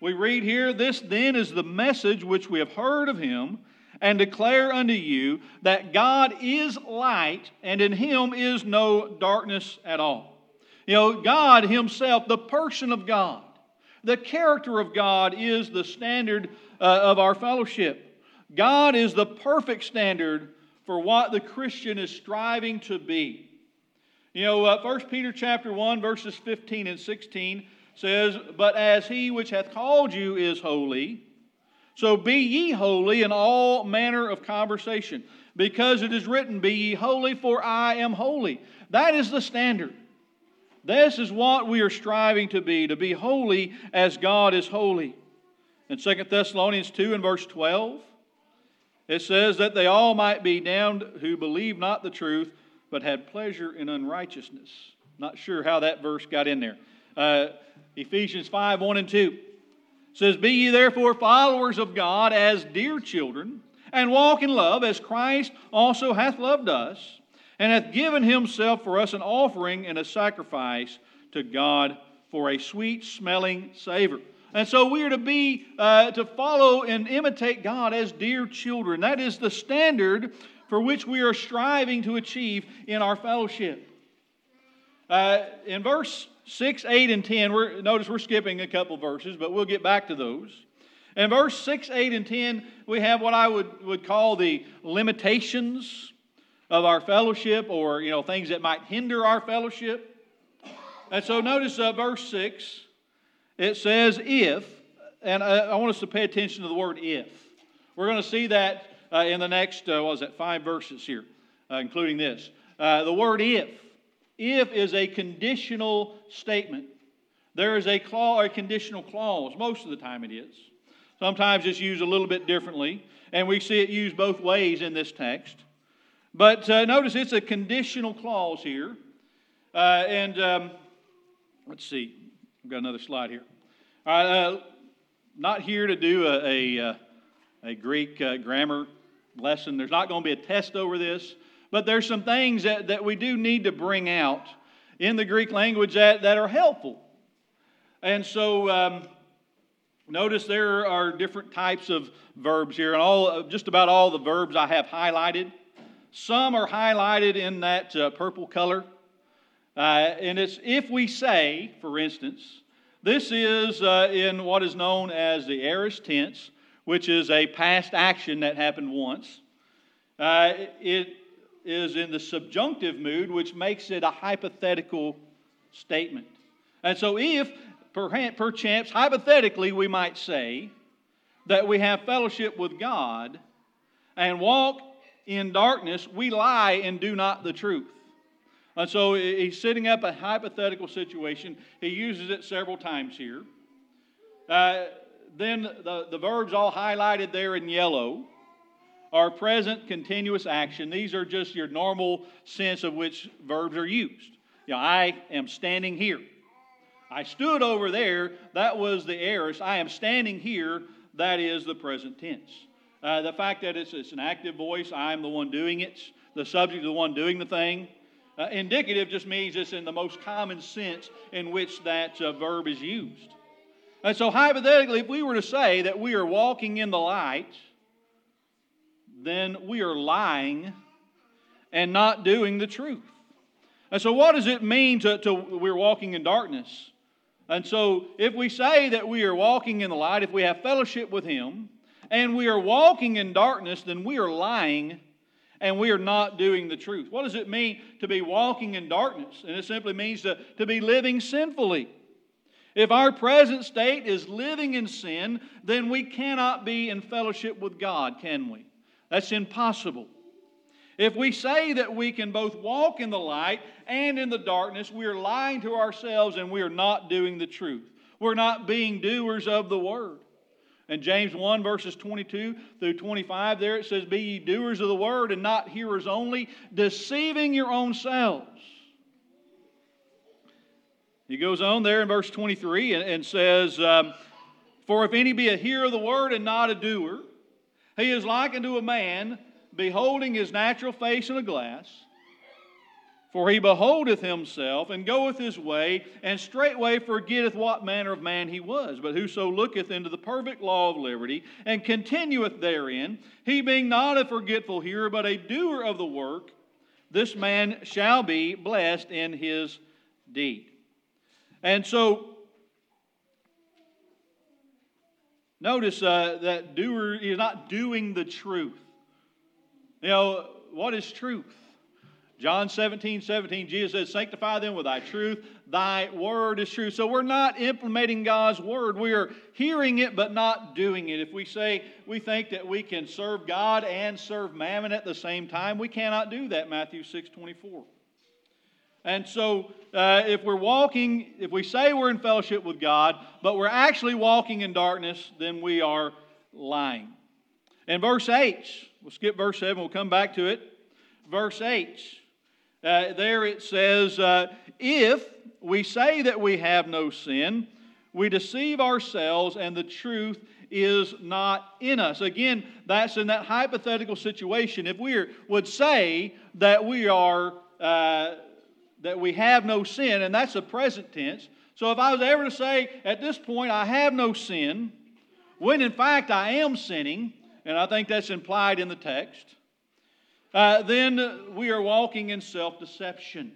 we 0.00 0.12
read 0.14 0.42
here, 0.42 0.72
This 0.72 1.00
then 1.00 1.36
is 1.36 1.50
the 1.50 1.62
message 1.62 2.24
which 2.24 2.50
we 2.50 2.58
have 2.58 2.72
heard 2.72 3.08
of 3.08 3.18
him 3.18 3.58
and 4.00 4.18
declare 4.18 4.72
unto 4.72 4.92
you 4.92 5.40
that 5.62 5.92
God 5.92 6.34
is 6.42 6.76
light, 6.76 7.50
and 7.62 7.80
in 7.80 7.92
him 7.92 8.34
is 8.34 8.64
no 8.64 9.06
darkness 9.06 9.78
at 9.84 10.00
all. 10.00 10.31
You 10.92 10.98
know, 10.98 11.22
God 11.22 11.64
Himself, 11.64 12.28
the 12.28 12.36
person 12.36 12.92
of 12.92 13.06
God, 13.06 13.42
the 14.04 14.18
character 14.18 14.78
of 14.78 14.92
God 14.92 15.34
is 15.38 15.70
the 15.70 15.84
standard 15.84 16.50
uh, 16.78 16.84
of 16.84 17.18
our 17.18 17.34
fellowship. 17.34 18.22
God 18.54 18.94
is 18.94 19.14
the 19.14 19.24
perfect 19.24 19.84
standard 19.84 20.50
for 20.84 21.00
what 21.00 21.32
the 21.32 21.40
Christian 21.40 21.98
is 21.98 22.10
striving 22.10 22.78
to 22.80 22.98
be. 22.98 23.48
You 24.34 24.44
know, 24.44 24.66
uh, 24.66 24.82
1 24.82 25.06
Peter 25.06 25.32
chapter 25.32 25.72
1, 25.72 26.02
verses 26.02 26.34
15 26.34 26.86
and 26.86 27.00
16 27.00 27.66
says, 27.94 28.36
But 28.58 28.76
as 28.76 29.08
he 29.08 29.30
which 29.30 29.48
hath 29.48 29.72
called 29.72 30.12
you 30.12 30.36
is 30.36 30.60
holy, 30.60 31.22
so 31.94 32.18
be 32.18 32.34
ye 32.34 32.70
holy 32.72 33.22
in 33.22 33.32
all 33.32 33.84
manner 33.84 34.28
of 34.28 34.42
conversation, 34.42 35.24
because 35.56 36.02
it 36.02 36.12
is 36.12 36.26
written, 36.26 36.60
Be 36.60 36.74
ye 36.74 36.94
holy, 36.94 37.34
for 37.34 37.64
I 37.64 37.94
am 37.94 38.12
holy. 38.12 38.60
That 38.90 39.14
is 39.14 39.30
the 39.30 39.40
standard. 39.40 39.94
This 40.84 41.18
is 41.18 41.30
what 41.30 41.68
we 41.68 41.80
are 41.80 41.90
striving 41.90 42.48
to 42.50 42.60
be, 42.60 42.88
to 42.88 42.96
be 42.96 43.12
holy 43.12 43.72
as 43.92 44.16
God 44.16 44.54
is 44.54 44.66
holy. 44.66 45.14
In 45.88 45.98
2 45.98 46.24
Thessalonians 46.28 46.90
2 46.90 47.14
and 47.14 47.22
verse 47.22 47.46
12, 47.46 48.00
it 49.08 49.22
says 49.22 49.58
that 49.58 49.74
they 49.74 49.86
all 49.86 50.14
might 50.14 50.42
be 50.42 50.60
damned 50.60 51.04
who 51.20 51.36
believe 51.36 51.78
not 51.78 52.02
the 52.02 52.10
truth, 52.10 52.50
but 52.90 53.02
had 53.02 53.26
pleasure 53.28 53.72
in 53.72 53.88
unrighteousness. 53.88 54.70
Not 55.18 55.38
sure 55.38 55.62
how 55.62 55.80
that 55.80 56.02
verse 56.02 56.26
got 56.26 56.46
in 56.46 56.60
there. 56.60 56.78
Uh, 57.16 57.48
Ephesians 57.96 58.48
5 58.48 58.80
1 58.80 58.96
and 58.96 59.08
2 59.08 59.38
says, 60.14 60.36
Be 60.36 60.50
ye 60.50 60.70
therefore 60.70 61.14
followers 61.14 61.78
of 61.78 61.94
God 61.94 62.32
as 62.32 62.64
dear 62.64 63.00
children, 63.00 63.60
and 63.92 64.10
walk 64.10 64.42
in 64.42 64.50
love 64.50 64.84
as 64.84 64.98
Christ 64.98 65.52
also 65.72 66.12
hath 66.12 66.38
loved 66.38 66.68
us, 66.68 67.20
and 67.62 67.70
hath 67.70 67.92
given 67.92 68.24
himself 68.24 68.82
for 68.82 68.98
us 68.98 69.12
an 69.12 69.22
offering 69.22 69.86
and 69.86 69.96
a 69.96 70.04
sacrifice 70.04 70.98
to 71.30 71.44
God 71.44 71.96
for 72.32 72.50
a 72.50 72.58
sweet 72.58 73.04
smelling 73.04 73.70
savor. 73.76 74.18
And 74.52 74.66
so 74.66 74.88
we 74.88 75.04
are 75.04 75.10
to 75.10 75.16
be, 75.16 75.66
uh, 75.78 76.10
to 76.10 76.24
follow 76.24 76.82
and 76.82 77.06
imitate 77.06 77.62
God 77.62 77.94
as 77.94 78.10
dear 78.10 78.48
children. 78.48 79.02
That 79.02 79.20
is 79.20 79.38
the 79.38 79.48
standard 79.48 80.34
for 80.68 80.80
which 80.80 81.06
we 81.06 81.20
are 81.20 81.32
striving 81.32 82.02
to 82.02 82.16
achieve 82.16 82.64
in 82.88 83.00
our 83.00 83.14
fellowship. 83.14 83.88
Uh, 85.08 85.44
in 85.64 85.84
verse 85.84 86.26
6, 86.46 86.84
8, 86.84 87.10
and 87.10 87.24
10, 87.24 87.52
we're, 87.52 87.80
notice 87.80 88.08
we're 88.08 88.18
skipping 88.18 88.60
a 88.60 88.66
couple 88.66 88.96
verses, 88.96 89.36
but 89.36 89.52
we'll 89.52 89.66
get 89.66 89.84
back 89.84 90.08
to 90.08 90.16
those. 90.16 90.50
In 91.16 91.30
verse 91.30 91.56
6, 91.60 91.90
8, 91.90 92.12
and 92.12 92.26
10, 92.26 92.66
we 92.88 92.98
have 92.98 93.20
what 93.20 93.34
I 93.34 93.46
would, 93.46 93.84
would 93.84 94.04
call 94.04 94.34
the 94.34 94.66
limitations 94.82 96.11
of 96.72 96.84
our 96.84 97.00
fellowship 97.00 97.66
or 97.68 98.00
you 98.00 98.10
know 98.10 98.22
things 98.22 98.48
that 98.48 98.60
might 98.60 98.82
hinder 98.84 99.24
our 99.24 99.40
fellowship. 99.40 100.08
And 101.12 101.22
so 101.22 101.40
notice 101.40 101.78
uh, 101.78 101.92
verse 101.92 102.28
6 102.30 102.80
it 103.58 103.76
says, 103.76 104.18
if, 104.20 104.64
and 105.20 105.42
I, 105.42 105.58
I, 105.58 105.74
want 105.76 105.90
us 105.90 106.00
to 106.00 106.06
pay 106.06 106.24
attention 106.24 106.62
to 106.62 106.68
the 106.68 106.74
word 106.74 106.98
if. 107.00 107.28
We're 107.94 108.06
going 108.06 108.22
to 108.22 108.28
see 108.28 108.46
that 108.46 108.86
uh, 109.12 109.18
in 109.18 109.38
the 109.38 109.46
next, 109.46 109.88
uh, 109.88 110.02
what 110.02 110.04
was 110.04 110.20
that, 110.20 110.36
five 110.36 110.62
verses 110.62 111.04
here, 111.04 111.24
uh, 111.70 111.76
including 111.76 112.16
this. 112.16 112.48
Uh, 112.78 113.04
the 113.04 113.12
word 113.12 113.42
if. 113.42 113.68
If 114.38 114.72
is 114.72 114.94
a 114.94 115.06
conditional 115.06 116.16
statement. 116.30 116.86
There 117.54 117.76
is 117.76 117.86
a, 117.86 117.98
clause, 117.98 118.46
a 118.46 118.48
conditional 118.48 119.02
clause. 119.02 119.52
Most 119.58 119.84
of 119.84 119.90
the 119.90 119.96
time 119.96 120.24
it 120.24 120.32
is. 120.32 120.54
Sometimes 121.18 121.66
it's 121.66 121.78
used 121.78 122.00
a 122.00 122.06
little 122.06 122.26
bit 122.26 122.46
differently, 122.46 123.06
and 123.32 123.46
we 123.46 123.60
see 123.60 123.80
it 123.80 123.90
used 123.90 124.16
both 124.16 124.40
ways 124.40 124.80
in 124.80 124.94
this 124.94 125.12
text. 125.12 125.56
But 126.34 126.68
uh, 126.70 126.86
notice 126.86 127.14
it's 127.14 127.32
a 127.32 127.42
conditional 127.42 128.14
clause 128.14 128.62
here. 128.62 128.96
Uh, 129.74 130.04
and 130.08 130.40
um, 130.40 130.70
let's 131.66 131.84
see, 131.84 132.30
I've 132.64 132.70
got 132.70 132.78
another 132.78 132.98
slide 132.98 133.28
here. 133.28 133.42
All 134.06 134.12
right, 134.12 134.26
uh, 134.26 134.60
not 135.36 135.60
here 135.60 135.86
to 135.86 135.94
do 135.94 136.26
a, 136.26 136.78
a, 136.78 136.88
uh, 136.88 136.94
a 137.62 137.74
Greek 137.74 138.20
uh, 138.22 138.38
grammar 138.38 138.86
lesson. 139.38 139.76
There's 139.76 139.90
not 139.90 140.08
going 140.08 140.22
to 140.22 140.24
be 140.24 140.32
a 140.32 140.46
test 140.46 140.74
over 140.74 140.96
this, 140.96 141.34
but 141.70 141.84
there's 141.84 142.06
some 142.06 142.22
things 142.22 142.62
that, 142.62 142.86
that 142.86 143.04
we 143.04 143.14
do 143.14 143.36
need 143.36 143.64
to 143.64 143.72
bring 143.72 144.08
out 144.08 144.46
in 144.98 145.16
the 145.16 145.26
Greek 145.26 145.52
language 145.52 145.94
that, 145.94 146.22
that 146.22 146.38
are 146.38 146.48
helpful. 146.48 146.98
And 148.02 148.24
so 148.24 148.70
um, 148.70 149.02
notice 150.08 150.44
there 150.44 150.86
are 150.86 151.12
different 151.12 151.52
types 151.52 151.90
of 151.90 152.10
verbs 152.36 152.74
here, 152.74 152.94
and 152.94 153.02
all 153.02 153.42
just 153.42 153.68
about 153.68 153.90
all 153.90 154.10
the 154.10 154.18
verbs 154.18 154.56
I 154.56 154.66
have 154.66 154.86
highlighted. 154.86 155.52
Some 156.14 156.54
are 156.54 156.68
highlighted 156.68 157.36
in 157.36 157.60
that 157.60 157.96
uh, 157.96 158.10
purple 158.10 158.46
color. 158.46 158.84
Uh, 159.74 159.80
and 160.20 160.38
it's 160.38 160.60
if 160.62 160.90
we 160.90 161.06
say, 161.06 161.74
for 161.80 161.98
instance, 161.98 162.60
this 163.02 163.32
is 163.32 163.80
uh, 163.80 164.10
in 164.12 164.44
what 164.44 164.62
is 164.62 164.74
known 164.74 165.10
as 165.10 165.46
the 165.46 165.62
aorist 165.62 166.04
tense, 166.04 166.50
which 166.84 167.08
is 167.08 167.30
a 167.30 167.46
past 167.46 167.94
action 167.94 168.40
that 168.40 168.56
happened 168.56 168.92
once. 168.92 169.40
Uh, 170.18 170.52
it 170.80 171.16
is 171.64 171.96
in 171.96 172.10
the 172.10 172.20
subjunctive 172.20 172.96
mood, 172.96 173.30
which 173.30 173.54
makes 173.54 173.90
it 173.90 174.04
a 174.04 174.10
hypothetical 174.10 175.16
statement. 175.72 176.26
And 176.82 176.98
so, 176.98 177.16
if 177.18 177.50
perchance, 177.94 178.90
hypothetically, 178.90 179.72
we 179.72 179.88
might 179.88 180.18
say 180.18 180.70
that 181.46 181.66
we 181.66 181.78
have 181.78 182.02
fellowship 182.02 182.58
with 182.58 182.78
God 182.78 183.40
and 184.14 184.38
walk 184.38 184.91
in 185.26 185.52
darkness, 185.52 186.08
we 186.08 186.30
lie 186.30 186.72
and 186.84 187.00
do 187.00 187.14
not 187.14 187.44
the 187.44 187.52
truth. 187.52 187.86
And 188.76 188.88
so 188.88 189.14
he's 189.14 189.60
setting 189.60 189.86
up 189.86 190.02
a 190.02 190.12
hypothetical 190.12 190.88
situation. 190.88 191.56
He 191.80 191.88
uses 191.88 192.30
it 192.30 192.44
several 192.44 192.76
times 192.76 193.16
here. 193.16 193.42
Uh, 194.48 194.84
then 195.36 195.62
the, 195.62 196.06
the 196.10 196.18
verbs 196.18 196.52
all 196.52 196.72
highlighted 196.72 197.32
there 197.32 197.56
in 197.56 197.68
yellow 197.68 198.24
are 199.12 199.30
present 199.30 199.86
continuous 199.88 200.46
action. 200.46 200.88
These 200.88 201.14
are 201.14 201.24
just 201.24 201.54
your 201.54 201.68
normal 201.68 202.24
sense 202.44 202.82
of 202.82 202.94
which 202.94 203.30
verbs 203.46 203.76
are 203.76 203.86
used. 203.86 204.38
You 204.66 204.74
know, 204.74 204.78
I 204.78 205.16
am 205.30 205.48
standing 205.48 205.96
here. 205.96 206.20
I 207.10 207.24
stood 207.24 207.62
over 207.62 207.90
there. 207.90 208.32
That 208.54 208.78
was 208.78 209.04
the 209.04 209.22
aorist. 209.22 209.60
I 209.60 209.78
am 209.78 209.90
standing 209.90 210.40
here. 210.40 210.82
That 211.14 211.40
is 211.40 211.66
the 211.66 211.74
present 211.74 212.18
tense. 212.18 212.50
Uh, 213.02 213.20
the 213.20 213.32
fact 213.32 213.62
that 213.62 213.76
it's, 213.76 213.92
it's, 213.94 214.12
an 214.12 214.20
active 214.20 214.54
voice, 214.54 214.92
I'm 214.94 215.22
the 215.22 215.28
one 215.28 215.50
doing 215.50 215.80
it, 215.80 215.98
the 216.36 216.44
subject 216.44 216.78
is 216.78 216.84
the 216.84 216.92
one 216.92 217.14
doing 217.14 217.38
the 217.38 217.46
thing. 217.46 217.88
Uh, 218.38 218.46
indicative 218.50 219.08
just 219.08 219.26
means 219.26 219.56
it's 219.56 219.72
in 219.72 219.84
the 219.84 219.92
most 219.92 220.20
common 220.22 220.60
sense 220.60 221.10
in 221.32 221.50
which 221.50 221.82
that 221.84 222.20
uh, 222.20 222.32
verb 222.32 222.68
is 222.68 222.80
used. 222.80 223.34
And 224.04 224.16
so, 224.16 224.30
hypothetically, 224.30 225.00
if 225.00 225.08
we 225.08 225.22
were 225.22 225.34
to 225.34 225.42
say 225.42 225.82
that 225.82 225.98
we 225.98 226.14
are 226.14 226.24
walking 226.24 226.78
in 226.78 226.90
the 226.90 226.98
light, 226.98 227.54
then 229.22 229.56
we 229.66 229.80
are 229.80 229.94
lying 229.94 230.72
and 231.72 231.92
not 231.92 232.24
doing 232.24 232.58
the 232.58 232.66
truth. 232.66 233.04
And 233.90 234.00
so, 234.00 234.12
what 234.12 234.34
does 234.34 234.46
it 234.46 234.62
mean 234.62 235.00
to, 235.00 235.18
to 235.18 235.34
we're 235.34 235.76
walking 235.76 236.14
in 236.14 236.22
darkness? 236.22 236.90
And 237.48 237.66
so, 237.66 238.06
if 238.18 238.34
we 238.34 238.48
say 238.48 238.88
that 238.90 239.06
we 239.06 239.24
are 239.24 239.34
walking 239.34 239.82
in 239.82 239.90
the 239.90 239.96
light, 239.96 240.22
if 240.22 240.30
we 240.30 240.42
have 240.42 240.62
fellowship 240.62 241.10
with 241.10 241.24
Him, 241.24 241.68
and 242.12 242.36
we 242.36 242.46
are 242.46 242.60
walking 242.60 243.16
in 243.16 243.32
darkness, 243.32 243.82
then 243.82 244.04
we 244.04 244.18
are 244.18 244.30
lying 244.30 245.00
and 245.62 245.78
we 245.78 245.90
are 245.90 245.98
not 245.98 246.36
doing 246.36 246.68
the 246.68 246.76
truth. 246.76 247.08
What 247.10 247.22
does 247.22 247.34
it 247.34 247.48
mean 247.48 247.80
to 248.00 248.06
be 248.06 248.20
walking 248.20 248.74
in 248.74 248.88
darkness? 248.88 249.44
And 249.46 249.56
it 249.56 249.64
simply 249.64 249.94
means 249.94 250.22
to, 250.22 250.36
to 250.58 250.66
be 250.66 250.80
living 250.80 251.20
sinfully. 251.20 251.88
If 252.74 252.90
our 252.90 253.12
present 253.12 253.64
state 253.64 254.06
is 254.06 254.28
living 254.28 254.74
in 254.74 254.86
sin, 254.86 255.40
then 255.64 255.88
we 255.88 256.02
cannot 256.02 256.64
be 256.64 256.90
in 256.90 257.00
fellowship 257.00 257.58
with 257.58 257.78
God, 257.78 258.16
can 258.20 258.50
we? 258.50 258.66
That's 259.10 259.32
impossible. 259.32 260.06
If 260.98 261.16
we 261.16 261.32
say 261.32 261.72
that 261.74 261.94
we 261.94 262.12
can 262.12 262.30
both 262.30 262.56
walk 262.56 263.00
in 263.00 263.08
the 263.08 263.18
light 263.18 263.60
and 263.86 264.18
in 264.18 264.28
the 264.28 264.38
darkness, 264.38 264.92
we 264.92 265.06
are 265.06 265.14
lying 265.14 265.62
to 265.62 265.74
ourselves 265.74 266.36
and 266.36 266.50
we 266.50 266.60
are 266.60 266.70
not 266.70 267.08
doing 267.08 267.38
the 267.38 267.46
truth. 267.46 267.88
We're 268.20 268.34
not 268.34 268.66
being 268.66 269.00
doers 269.00 269.48
of 269.48 269.70
the 269.70 269.78
word. 269.78 270.18
In 270.92 271.00
James 271.00 271.34
1, 271.34 271.62
verses 271.62 271.96
22 271.96 272.54
through 272.78 272.98
25, 272.98 273.58
there 273.58 273.78
it 273.78 273.86
says, 273.86 274.04
Be 274.04 274.20
ye 274.20 274.38
doers 274.38 274.78
of 274.78 274.88
the 274.88 274.94
word 274.94 275.32
and 275.32 275.42
not 275.42 275.70
hearers 275.70 276.06
only, 276.06 276.50
deceiving 276.74 277.54
your 277.54 277.72
own 277.72 277.94
selves. 277.94 278.60
He 281.28 281.38
goes 281.38 281.62
on 281.62 281.82
there 281.82 282.02
in 282.02 282.08
verse 282.08 282.28
23 282.28 282.92
and, 282.92 283.04
and 283.04 283.24
says, 283.24 283.80
um, 283.80 284.12
For 284.86 285.06
if 285.06 285.14
any 285.14 285.32
be 285.32 285.48
a 285.48 285.56
hearer 285.56 285.86
of 285.86 285.92
the 285.92 285.98
word 285.98 286.34
and 286.34 286.44
not 286.44 286.68
a 286.68 286.74
doer, 286.74 287.20
he 287.96 288.10
is 288.10 288.26
like 288.26 288.54
unto 288.54 288.76
a 288.76 288.82
man 288.82 289.38
beholding 289.74 290.34
his 290.34 290.52
natural 290.52 290.92
face 290.92 291.30
in 291.30 291.38
a 291.38 291.42
glass. 291.42 291.86
For 293.32 293.48
he 293.48 293.60
beholdeth 293.60 294.20
himself 294.20 294.90
and 294.90 295.06
goeth 295.06 295.38
his 295.38 295.58
way, 295.58 296.04
and 296.22 296.38
straightway 296.38 296.98
forgetteth 296.98 297.54
what 297.54 297.82
manner 297.82 298.12
of 298.12 298.20
man 298.20 298.46
he 298.46 298.60
was. 298.60 299.00
But 299.00 299.14
whoso 299.14 299.50
looketh 299.50 299.90
into 299.90 300.10
the 300.10 300.18
perfect 300.18 300.60
law 300.60 300.90
of 300.90 300.98
liberty, 300.98 301.42
and 301.64 301.82
continueth 301.82 302.60
therein, 302.60 303.18
he 303.44 303.62
being 303.62 303.88
not 303.88 304.18
a 304.18 304.26
forgetful 304.26 304.80
hearer, 304.80 305.08
but 305.08 305.24
a 305.24 305.38
doer 305.38 305.82
of 305.82 305.96
the 305.96 306.04
work, 306.04 306.50
this 307.10 307.34
man 307.34 307.78
shall 307.84 308.22
be 308.22 308.54
blessed 308.54 309.10
in 309.10 309.32
his 309.32 309.78
deed. 310.30 310.66
And 311.62 311.86
so, 311.86 312.36
notice 315.58 316.02
uh, 316.02 316.38
that 316.42 316.74
doer 316.74 317.14
is 317.14 317.38
not 317.38 317.70
doing 317.70 318.12
the 318.12 318.26
truth. 318.26 318.78
You 320.02 320.08
know, 320.10 320.50
what 320.70 320.92
is 320.92 321.10
truth? 321.10 321.54
John 322.42 322.68
17, 322.68 323.20
17, 323.20 323.68
Jesus 323.68 323.92
says, 323.92 324.10
Sanctify 324.10 324.58
them 324.58 324.74
with 324.74 324.86
thy 324.86 324.98
truth. 324.98 325.46
Thy 325.68 326.10
word 326.12 326.58
is 326.58 326.68
true. 326.68 326.90
So 326.90 327.06
we're 327.06 327.22
not 327.22 327.60
implementing 327.60 328.24
God's 328.24 328.58
word. 328.58 328.98
We 328.98 329.12
are 329.12 329.30
hearing 329.52 330.00
it, 330.00 330.16
but 330.16 330.32
not 330.32 330.74
doing 330.74 331.10
it. 331.10 331.20
If 331.20 331.32
we 331.32 331.44
say 331.44 331.84
we 332.04 332.18
think 332.18 332.50
that 332.50 332.66
we 332.66 332.82
can 332.82 333.06
serve 333.06 333.46
God 333.46 333.84
and 333.84 334.18
serve 334.18 334.56
mammon 334.56 334.90
at 334.90 335.04
the 335.04 335.14
same 335.14 335.46
time, 335.46 335.78
we 335.78 335.86
cannot 335.86 336.30
do 336.30 336.48
that, 336.48 336.68
Matthew 336.68 337.04
6, 337.04 337.28
24. 337.28 337.84
And 339.04 339.24
so, 339.24 339.70
uh, 339.94 340.24
if 340.26 340.42
we're 340.42 340.56
walking, 340.56 341.34
if 341.38 341.52
we 341.52 341.62
say 341.62 341.92
we're 341.92 342.10
in 342.10 342.18
fellowship 342.18 342.64
with 342.64 342.80
God, 342.80 343.24
but 343.40 343.56
we're 343.56 343.68
actually 343.68 344.16
walking 344.16 344.62
in 344.62 344.72
darkness, 344.72 345.30
then 345.38 345.60
we 345.60 345.80
are 345.80 346.12
lying. 346.52 347.10
In 347.86 348.00
verse 348.00 348.28
8, 348.28 348.66
we'll 349.00 349.12
skip 349.12 349.36
verse 349.36 349.60
7, 349.60 349.78
we'll 349.78 349.88
come 349.88 350.10
back 350.10 350.34
to 350.34 350.48
it. 350.48 350.60
Verse 351.30 351.62
8 351.62 352.00
uh, 352.84 353.12
there 353.14 353.44
it 353.44 353.62
says, 353.62 354.18
uh, 354.18 354.48
If 354.78 355.28
we 355.60 355.82
say 355.82 356.22
that 356.22 356.40
we 356.40 356.56
have 356.58 356.86
no 356.88 357.10
sin, 357.10 357.68
we 358.12 358.28
deceive 358.28 358.80
ourselves 358.80 359.56
and 359.56 359.76
the 359.76 359.84
truth 359.84 360.38
is 360.70 361.14
not 361.20 361.74
in 361.80 362.00
us. 362.00 362.22
Again, 362.22 362.64
that's 362.86 363.16
in 363.16 363.26
that 363.28 363.44
hypothetical 363.44 364.16
situation. 364.16 364.86
If 364.86 364.98
we 364.98 365.26
would 365.46 365.68
say 365.68 366.34
that 366.54 366.84
we 366.84 367.08
are, 367.08 367.54
uh, 367.78 368.36
that 369.02 369.20
we 369.20 369.32
have 369.34 369.64
no 369.64 369.84
sin, 369.84 370.22
and 370.22 370.34
that's 370.34 370.56
a 370.56 370.62
present 370.62 371.12
tense. 371.12 371.48
So 371.74 371.92
if 371.92 371.98
I 371.98 372.12
was 372.12 372.22
ever 372.22 372.44
to 372.44 372.50
say 372.50 372.90
at 373.04 373.20
this 373.20 373.38
point, 373.38 373.70
I 373.70 373.84
have 373.84 374.12
no 374.12 374.32
sin, 374.32 374.92
when 375.58 375.82
in 375.82 375.92
fact 375.92 376.30
I 376.30 376.52
am 376.52 376.76
sinning, 376.76 377.34
and 377.64 377.78
I 377.78 377.86
think 377.86 378.08
that's 378.08 378.30
implied 378.30 378.80
in 378.80 378.88
the 378.88 378.96
text, 378.96 379.56
uh, 380.54 380.82
then 380.82 381.54
we 381.54 381.70
are 381.70 381.80
walking 381.80 382.30
in 382.30 382.40
self 382.40 382.78
deception. 382.78 383.52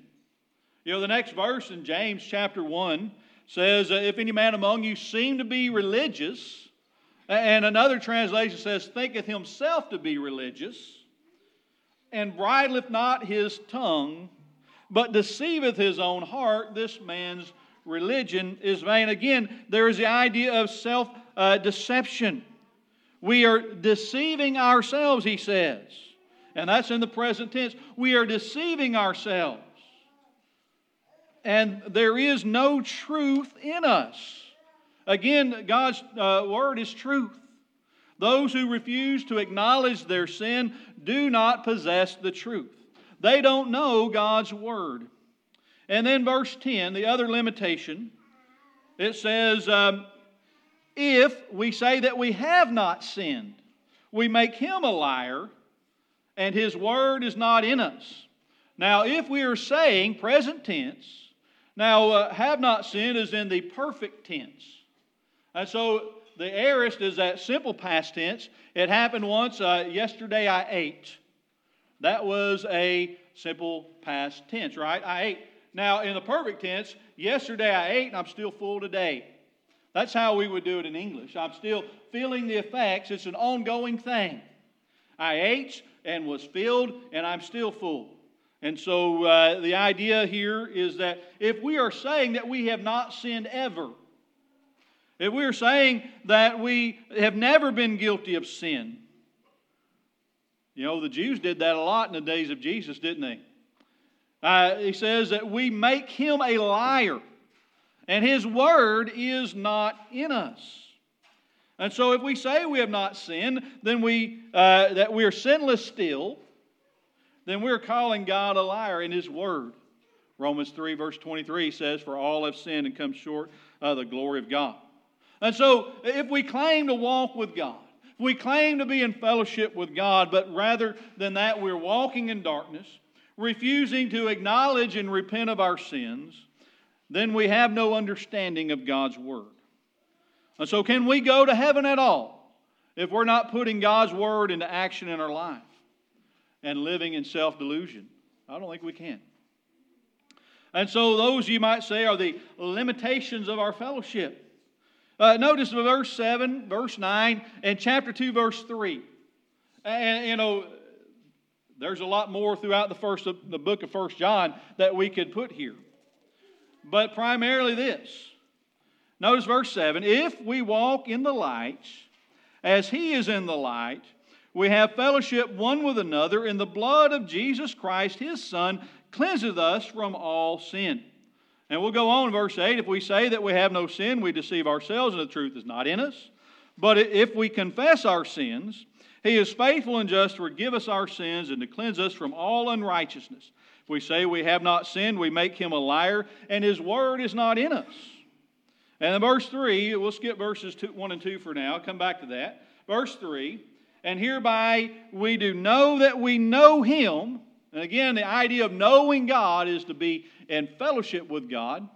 You 0.85 0.93
know, 0.93 1.01
the 1.01 1.09
next 1.09 1.33
verse 1.33 1.71
in 1.71 1.85
James 1.85 2.23
chapter 2.23 2.63
1 2.63 3.11
says, 3.49 3.91
uh, 3.91 3.95
If 3.95 4.19
any 4.19 4.33
man 4.33 4.55
among 4.55 4.85
you 4.85 4.97
seem 4.97 5.39
to 5.39 5.45
be 5.45 5.69
religious, 5.69 6.69
and 7.29 7.65
another 7.65 7.99
translation 7.99 8.57
says, 8.57 8.87
thinketh 8.87 9.27
himself 9.27 9.91
to 9.91 9.99
be 9.99 10.17
religious, 10.19 10.77
and 12.13 12.37
bridleth 12.37 12.89
not 12.89 13.25
his 13.25 13.59
tongue, 13.69 14.29
but 14.91 15.13
deceiveth 15.13 15.77
his 15.77 15.99
own 15.99 16.23
heart, 16.23 16.75
this 16.75 17.01
man's 17.01 17.53
religion 17.85 18.57
is 18.63 18.81
vain. 18.81 19.09
Again, 19.09 19.65
there 19.69 19.89
is 19.89 19.97
the 19.97 20.07
idea 20.07 20.63
of 20.63 20.71
self 20.71 21.11
uh, 21.37 21.59
deception. 21.59 22.45
We 23.21 23.45
are 23.45 23.61
deceiving 23.61 24.57
ourselves, 24.57 25.25
he 25.25 25.37
says 25.37 26.06
and 26.57 26.69
that's 26.69 26.91
in 26.91 27.01
the 27.01 27.07
present 27.07 27.53
tense. 27.53 27.75
We 27.97 28.15
are 28.15 28.27
deceiving 28.27 28.97
ourselves. 28.97 29.63
And 31.45 31.83
there 31.89 32.19
is 32.19 32.45
no 32.45 32.81
truth 32.81 33.53
in 33.63 33.85
us. 33.85 34.17
Again, 35.07 35.67
God's 35.69 36.03
uh, 36.19 36.45
word 36.49 36.81
is 36.81 36.93
truth. 36.93 37.39
Those 38.19 38.53
who 38.53 38.71
refuse 38.71 39.25
to 39.27 39.39
acknowledge 39.39 40.07
their 40.07 40.27
sin 40.27 40.75
do 41.05 41.31
not 41.31 41.63
possess 41.63 42.17
the 42.17 42.33
truth. 42.33 42.73
They 43.21 43.43
don't 43.43 43.71
know 43.71 44.09
God's 44.09 44.53
Word. 44.53 45.07
And 45.89 46.07
then, 46.07 46.25
verse 46.25 46.57
10, 46.61 46.95
the 46.95 47.07
other 47.07 47.29
limitation, 47.29 48.11
it 48.99 49.15
says, 49.15 49.69
um, 49.69 50.07
If 50.97 51.37
we 51.53 51.71
say 51.71 52.01
that 52.01 52.19
we 52.19 52.33
have 52.33 52.73
not 52.73 53.05
sinned, 53.05 53.55
we 54.11 54.27
make 54.27 54.55
him 54.55 54.83
a 54.83 54.91
liar, 54.91 55.49
and 56.37 56.55
his 56.55 56.77
word 56.77 57.25
is 57.25 57.37
not 57.37 57.65
in 57.65 57.81
us. 57.81 58.27
Now, 58.79 59.05
if 59.05 59.29
we 59.29 59.43
are 59.43 59.57
saying 59.57 60.17
present 60.17 60.65
tense, 60.65 61.07
now 61.77 62.11
uh, 62.11 62.35
have 62.35 62.61
not 62.61 62.85
sinned 62.85 63.17
is 63.17 63.33
in 63.33 63.49
the 63.49 63.61
perfect 63.61 64.27
tense. 64.27 64.65
And 65.55 65.69
so 65.69 66.13
the 66.37 66.55
aorist 66.55 67.01
is 67.01 67.17
that 67.17 67.41
simple 67.41 67.73
past 67.73 68.15
tense. 68.15 68.49
It 68.75 68.89
happened 68.89 69.27
once. 69.27 69.61
Uh, 69.61 69.89
yesterday 69.91 70.47
I 70.47 70.67
ate. 70.69 71.17
That 72.01 72.25
was 72.25 72.67
a 72.69 73.17
simple 73.35 73.91
past 74.03 74.43
tense, 74.49 74.77
right? 74.77 75.03
I 75.05 75.23
ate. 75.23 75.39
Now, 75.73 76.03
in 76.03 76.15
the 76.15 76.21
perfect 76.21 76.63
tense, 76.63 76.95
yesterday 77.17 77.75
I 77.75 77.89
ate 77.91 78.09
and 78.09 78.17
I'm 78.17 78.27
still 78.27 78.51
full 78.51 78.81
today. 78.81 79.27
That's 79.95 80.13
how 80.13 80.37
we 80.37 80.47
would 80.47 80.65
do 80.65 80.79
it 80.79 80.85
in 80.85 80.95
English. 80.95 81.37
I'm 81.37 81.55
still 81.55 81.85
feeling 82.13 82.47
the 82.47 82.57
effects. 82.57 83.11
It's 83.11 83.25
an 83.25 83.35
ongoing 83.35 83.97
thing. 83.97 84.43
I 85.19 85.41
ate 85.41 85.83
and 86.07 86.27
was 86.27 86.43
filled, 86.43 86.93
and 87.13 87.27
I'm 87.27 87.43
still 87.43 87.71
full. 87.71 88.15
And 88.63 88.79
so 88.79 89.25
uh, 89.25 89.61
the 89.61 89.75
idea 89.75 90.27
here 90.27 90.67
is 90.67 90.97
that 90.97 91.23
if 91.39 91.61
we 91.63 91.77
are 91.77 91.91
saying 91.91 92.35
that 92.35 92.49
we 92.49 92.67
have 92.67 92.81
not 92.81 93.13
sinned 93.13 93.47
ever, 93.49 93.91
if 95.19 95.33
we 95.33 95.45
are 95.45 95.53
saying 95.53 96.03
that 96.25 96.59
we 96.59 97.01
have 97.19 97.35
never 97.35 97.73
been 97.73 97.97
guilty 97.97 98.35
of 98.37 98.47
sin, 98.47 98.99
you 100.75 100.85
know, 100.85 101.01
the 101.01 101.09
Jews 101.09 101.41
did 101.41 101.59
that 101.59 101.75
a 101.75 101.81
lot 101.81 102.09
in 102.09 102.15
the 102.15 102.21
days 102.21 102.51
of 102.51 102.61
Jesus, 102.61 102.99
didn't 102.99 103.23
they? 103.23 103.41
Uh, 104.43 104.77
he 104.77 104.93
says 104.93 105.31
that 105.31 105.51
we 105.51 105.71
make 105.71 106.09
him 106.09 106.41
a 106.43 106.59
liar, 106.59 107.21
and 108.07 108.25
his 108.25 108.47
word 108.47 109.11
is 109.15 109.55
not 109.55 109.99
in 110.13 110.31
us. 110.31 110.86
And 111.79 111.93
so, 111.93 112.13
if 112.13 112.23
we 112.23 112.35
say 112.35 112.65
we 112.65 112.79
have 112.79 112.91
not 112.91 113.17
sinned, 113.17 113.63
then 113.83 114.01
we, 114.01 114.41
uh, 114.55 114.95
that 114.95 115.13
we 115.13 115.25
are 115.25 115.31
sinless 115.31 115.85
still, 115.85 116.39
then 117.45 117.61
we're 117.61 117.79
calling 117.79 118.25
God 118.25 118.57
a 118.57 118.63
liar 118.63 119.03
in 119.03 119.13
His 119.13 119.29
Word. 119.29 119.75
Romans 120.39 120.71
3, 120.71 120.95
verse 120.95 121.19
23 121.19 121.71
says, 121.71 122.01
For 122.01 122.17
all 122.17 122.45
have 122.45 122.57
sinned 122.57 122.87
and 122.87 122.97
come 122.97 123.13
short 123.13 123.51
of 123.81 123.97
the 123.99 124.05
glory 124.05 124.39
of 124.39 124.49
God. 124.49 124.77
And 125.41 125.55
so, 125.55 125.93
if 126.03 126.29
we 126.29 126.43
claim 126.43 126.87
to 126.87 126.95
walk 126.95 127.35
with 127.35 127.55
God, 127.55 127.77
if 128.05 128.21
we 128.21 128.35
claim 128.35 128.79
to 128.79 128.87
be 128.87 129.03
in 129.03 129.13
fellowship 129.13 129.75
with 129.75 129.95
God, 129.95 130.31
but 130.31 130.53
rather 130.55 130.97
than 131.19 131.35
that, 131.35 131.61
we're 131.61 131.77
walking 131.77 132.31
in 132.31 132.43
darkness, 132.43 132.87
refusing 133.37 134.09
to 134.11 134.29
acknowledge 134.29 134.97
and 134.97 135.13
repent 135.13 135.51
of 135.51 135.61
our 135.61 135.77
sins, 135.77 136.35
then 137.11 137.35
we 137.35 137.49
have 137.49 137.71
no 137.71 137.93
understanding 137.93 138.71
of 138.71 138.87
God's 138.87 139.19
Word. 139.19 139.45
And 140.59 140.69
so, 140.69 140.83
can 140.83 141.07
we 141.07 141.21
go 141.21 141.45
to 141.45 141.55
heaven 141.55 141.85
at 141.85 141.99
all 141.99 142.57
if 142.97 143.11
we're 143.11 143.25
not 143.25 143.51
putting 143.51 143.81
God's 143.81 144.13
Word 144.13 144.51
into 144.51 144.71
action 144.71 145.09
in 145.09 145.21
our 145.21 145.31
life 145.31 145.63
and 146.63 146.79
living 146.79 147.15
in 147.15 147.25
self 147.25 147.59
delusion? 147.59 148.09
I 148.49 148.59
don't 148.59 148.71
think 148.71 148.83
we 148.83 148.93
can. 148.93 149.21
And 150.73 150.89
so, 150.89 151.17
those 151.17 151.49
you 151.49 151.61
might 151.61 151.83
say 151.83 152.07
are 152.07 152.17
the 152.17 152.39
limitations 152.59 153.49
of 153.49 153.59
our 153.59 153.73
fellowship. 153.73 154.43
Uh, 155.19 155.37
notice 155.39 155.71
verse 155.71 156.13
7, 156.13 156.69
verse 156.69 156.99
9, 156.99 157.43
and 157.63 157.79
chapter 157.79 158.13
2, 158.13 158.33
verse 158.33 158.63
3. 158.65 159.03
And, 159.85 160.27
you 160.27 160.37
know, 160.37 160.67
there's 161.79 162.01
a 162.01 162.07
lot 162.07 162.31
more 162.31 162.57
throughout 162.57 162.89
the 162.89 162.95
first 162.95 163.25
the 163.25 163.59
book 163.59 163.83
of 163.83 163.91
First 163.91 164.19
John 164.19 164.55
that 164.79 164.95
we 164.95 165.09
could 165.11 165.33
put 165.33 165.53
here. 165.53 165.75
But 166.85 167.15
primarily 167.15 167.75
this 167.75 168.11
Notice 169.21 169.45
verse 169.45 169.73
7 169.73 170.03
If 170.05 170.41
we 170.43 170.63
walk 170.63 171.09
in 171.09 171.23
the 171.23 171.33
light, 171.33 171.85
as 172.63 172.89
he 172.89 173.15
is 173.15 173.29
in 173.29 173.47
the 173.47 173.57
light, 173.57 174.03
we 174.53 174.69
have 174.71 174.95
fellowship 174.95 175.53
one 175.53 175.85
with 175.85 175.99
another, 175.99 176.47
and 176.47 176.59
the 176.59 176.67
blood 176.67 177.13
of 177.13 177.27
Jesus 177.27 177.75
Christ, 177.75 178.19
his 178.19 178.43
Son, 178.43 178.81
cleanseth 179.13 179.59
us 179.59 179.85
from 179.87 180.15
all 180.15 180.59
sin. 180.59 181.03
And 181.69 181.83
we'll 181.83 181.93
go 181.93 182.09
on, 182.09 182.31
verse 182.33 182.59
8. 182.59 182.79
If 182.79 182.87
we 182.87 183.01
say 183.01 183.29
that 183.29 183.43
we 183.43 183.53
have 183.53 183.73
no 183.73 183.87
sin, 183.87 184.21
we 184.21 184.33
deceive 184.33 184.67
ourselves, 184.67 185.15
and 185.15 185.29
the 185.29 185.33
truth 185.33 185.57
is 185.57 185.67
not 185.67 185.87
in 185.87 186.01
us. 186.01 186.31
But 186.79 186.99
if 186.99 187.35
we 187.35 187.49
confess 187.49 188.05
our 188.05 188.25
sins, 188.25 188.87
he 189.23 189.37
is 189.37 189.53
faithful 189.53 189.99
and 189.99 190.09
just 190.09 190.37
to 190.37 190.43
forgive 190.43 190.75
us 190.75 190.89
our 190.89 191.09
sins 191.09 191.51
and 191.51 191.61
to 191.61 191.67
cleanse 191.67 191.99
us 191.99 192.13
from 192.13 192.33
all 192.33 192.71
unrighteousness. 192.71 193.51
If 193.83 193.89
we 193.89 194.01
say 194.01 194.27
we 194.27 194.45
have 194.45 194.63
not 194.63 194.87
sinned, 194.87 195.19
we 195.19 195.31
make 195.31 195.57
him 195.57 195.73
a 195.73 195.79
liar, 195.79 196.27
and 196.49 196.63
his 196.63 196.81
word 196.81 197.21
is 197.21 197.35
not 197.35 197.59
in 197.59 197.73
us. 197.73 197.87
And 199.01 199.15
in 199.15 199.21
verse 199.21 199.49
3, 199.49 199.95
we'll 199.97 200.13
skip 200.13 200.39
verses 200.39 200.75
two, 200.75 200.93
1 200.93 201.13
and 201.13 201.21
2 201.21 201.39
for 201.39 201.53
now, 201.53 201.79
come 201.79 201.99
back 201.99 202.21
to 202.21 202.27
that. 202.27 202.67
Verse 202.87 203.15
3, 203.17 203.63
and 204.05 204.19
hereby 204.21 204.91
we 205.13 205.37
do 205.37 205.53
know 205.53 205.99
that 205.99 206.19
we 206.19 206.39
know 206.39 206.83
him. 206.83 207.41
And 207.73 207.83
again, 207.83 208.15
the 208.15 208.27
idea 208.27 208.65
of 208.65 208.73
knowing 208.73 209.27
God 209.27 209.69
is 209.69 209.85
to 209.85 209.95
be 209.95 210.27
in 210.49 210.69
fellowship 210.79 211.29
with 211.29 211.51
God. 211.51 211.89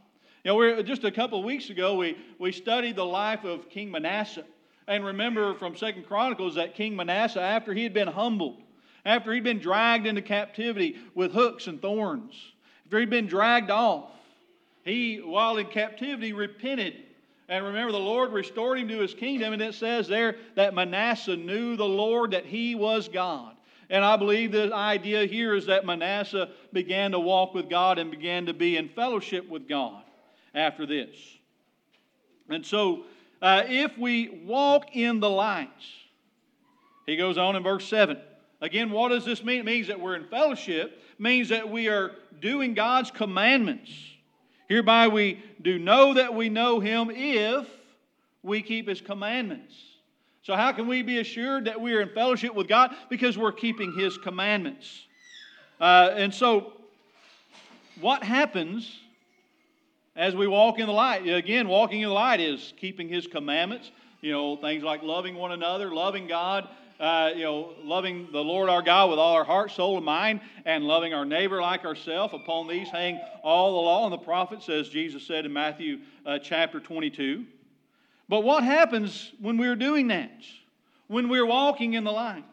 You 0.45 0.51
know, 0.51 0.57
we're, 0.57 0.83
just 0.83 1.05
a 1.05 1.13
couple 1.13 1.39
of 1.39 1.45
weeks 1.45 1.71
ago, 1.71 1.97
we, 1.97 2.19
we 2.39 2.51
studied 2.51 2.97
the 2.97 3.05
life 3.05 3.45
of 3.45 3.69
King 3.71 3.91
Manasseh. 3.91 4.45
And 4.89 5.05
remember 5.05 5.55
from 5.55 5.77
Second 5.77 6.07
Chronicles 6.07 6.57
that 6.57 6.75
King 6.75 6.97
Manasseh, 6.97 7.41
after 7.41 7.73
he 7.73 7.85
had 7.85 7.95
been 7.95 8.09
humbled, 8.09 8.61
after 9.05 9.33
he'd 9.33 9.45
been 9.45 9.61
dragged 9.61 10.07
into 10.07 10.23
captivity 10.23 10.99
with 11.15 11.33
hooks 11.33 11.69
and 11.69 11.81
thorns, 11.81 12.35
after 12.87 12.99
he'd 12.99 13.11
been 13.11 13.29
dragged 13.29 13.71
off, 13.71 14.11
he, 14.85 15.19
while 15.19 15.57
in 15.57 15.67
captivity, 15.67 16.33
repented. 16.33 16.95
And 17.49 17.65
remember, 17.65 17.93
the 17.93 17.99
Lord 17.99 18.33
restored 18.33 18.79
him 18.79 18.89
to 18.89 18.99
his 19.01 19.15
kingdom. 19.15 19.53
And 19.53 19.61
it 19.61 19.75
says 19.75 20.07
there 20.07 20.37
that 20.55 20.75
Manasseh 20.75 21.37
knew 21.37 21.77
the 21.77 21.85
Lord, 21.85 22.31
that 22.31 22.47
he 22.47 22.75
was 22.75 23.09
God. 23.09 23.57
And 23.91 24.05
I 24.05 24.17
believe 24.17 24.53
the 24.53 24.73
idea 24.73 25.27
here 25.27 25.55
is 25.55 25.67
that 25.67 25.85
Manasseh 25.85 26.51
began 26.73 27.11
to 27.11 27.19
walk 27.19 27.55
with 27.55 27.69
God 27.69 27.99
and 27.99 28.11
began 28.11 28.47
to 28.47 28.55
be 28.55 28.77
in 28.77 28.89
fellowship 28.89 29.49
with 29.49 29.69
God 29.69 30.05
after 30.55 30.87
this. 30.87 31.17
And 32.49 32.65
so, 32.65 33.05
uh, 33.43 33.65
if 33.67 33.99
we 33.99 34.43
walk 34.45 34.95
in 34.95 35.19
the 35.19 35.31
lights, 35.31 35.87
he 37.05 37.17
goes 37.17 37.37
on 37.37 37.57
in 37.57 37.65
verse 37.65 37.87
7. 37.89 38.17
Again, 38.61 38.91
what 38.91 39.09
does 39.09 39.25
this 39.25 39.43
mean? 39.43 39.61
It 39.61 39.65
means 39.65 39.89
that 39.89 39.99
we're 39.99 40.15
in 40.15 40.27
fellowship, 40.29 41.03
means 41.19 41.49
that 41.49 41.69
we 41.69 41.89
are 41.89 42.13
doing 42.41 42.75
God's 42.75 43.11
commandments. 43.11 43.91
Hereby 44.71 45.09
we 45.09 45.43
do 45.61 45.81
know 45.81 46.15
that 46.15 46.33
we 46.33 46.49
know 46.49 46.79
him 46.79 47.11
if 47.13 47.67
we 48.45 48.63
keep 48.63 48.89
his 48.89 49.01
commandments. 49.01 49.75
So, 50.43 50.55
how 50.55 50.71
can 50.71 50.87
we 50.87 51.03
be 51.03 51.19
assured 51.19 51.65
that 51.65 51.81
we 51.81 51.93
are 51.93 52.01
in 52.01 52.11
fellowship 52.11 52.55
with 52.55 52.69
God? 52.69 52.95
Because 53.09 53.37
we're 53.37 53.51
keeping 53.51 53.93
his 53.93 54.17
commandments. 54.17 55.07
Uh, 55.81 56.11
and 56.15 56.33
so, 56.33 56.75
what 58.01 58.23
happens 58.23 59.01
as 60.15 60.37
we 60.37 60.47
walk 60.47 60.79
in 60.79 60.87
the 60.87 60.93
light? 60.93 61.27
Again, 61.27 61.67
walking 61.67 62.03
in 62.03 62.09
the 62.09 62.15
light 62.15 62.39
is 62.39 62.73
keeping 62.77 63.09
his 63.09 63.27
commandments. 63.27 63.91
You 64.21 64.31
know, 64.31 64.55
things 64.55 64.85
like 64.85 65.03
loving 65.03 65.35
one 65.35 65.51
another, 65.51 65.93
loving 65.93 66.29
God, 66.29 66.69
uh, 67.01 67.31
you 67.35 67.45
know, 67.45 67.73
loving 67.83 68.29
the 68.31 68.45
Lord 68.45 68.69
our 68.69 68.83
God 68.83 69.09
with 69.09 69.19
all 69.19 69.35
our 69.35 69.45
heart, 69.45 69.71
soul, 69.71 69.97
and 69.97 70.05
mind, 70.05 70.41
and 70.67 70.85
loving 70.85 71.15
our 71.15 71.25
neighbor 71.25 71.61
like 71.61 71.85
ourselves. 71.85 72.35
Upon 72.35 72.69
these 72.69 72.89
hang 72.89 73.19
all 73.43 73.73
the 73.73 73.81
law 73.81 74.05
and 74.05 74.13
the 74.13 74.19
prophets, 74.19 74.69
as 74.69 74.89
Jesus 74.91 75.27
said 75.27 75.47
in 75.47 75.53
Matthew 75.53 76.01
uh, 76.27 76.39
chapter 76.39 76.79
22. 76.79 77.47
But 78.29 78.45
what 78.45 78.63
happens 78.63 79.33
when 79.41 79.57
we're 79.57 79.77
doing 79.77 80.09
that? 80.09 80.43
When 81.09 81.29
we're 81.29 81.47
walking 81.47 81.95
in 81.95 82.05
the 82.05 82.13
light? 82.13 82.45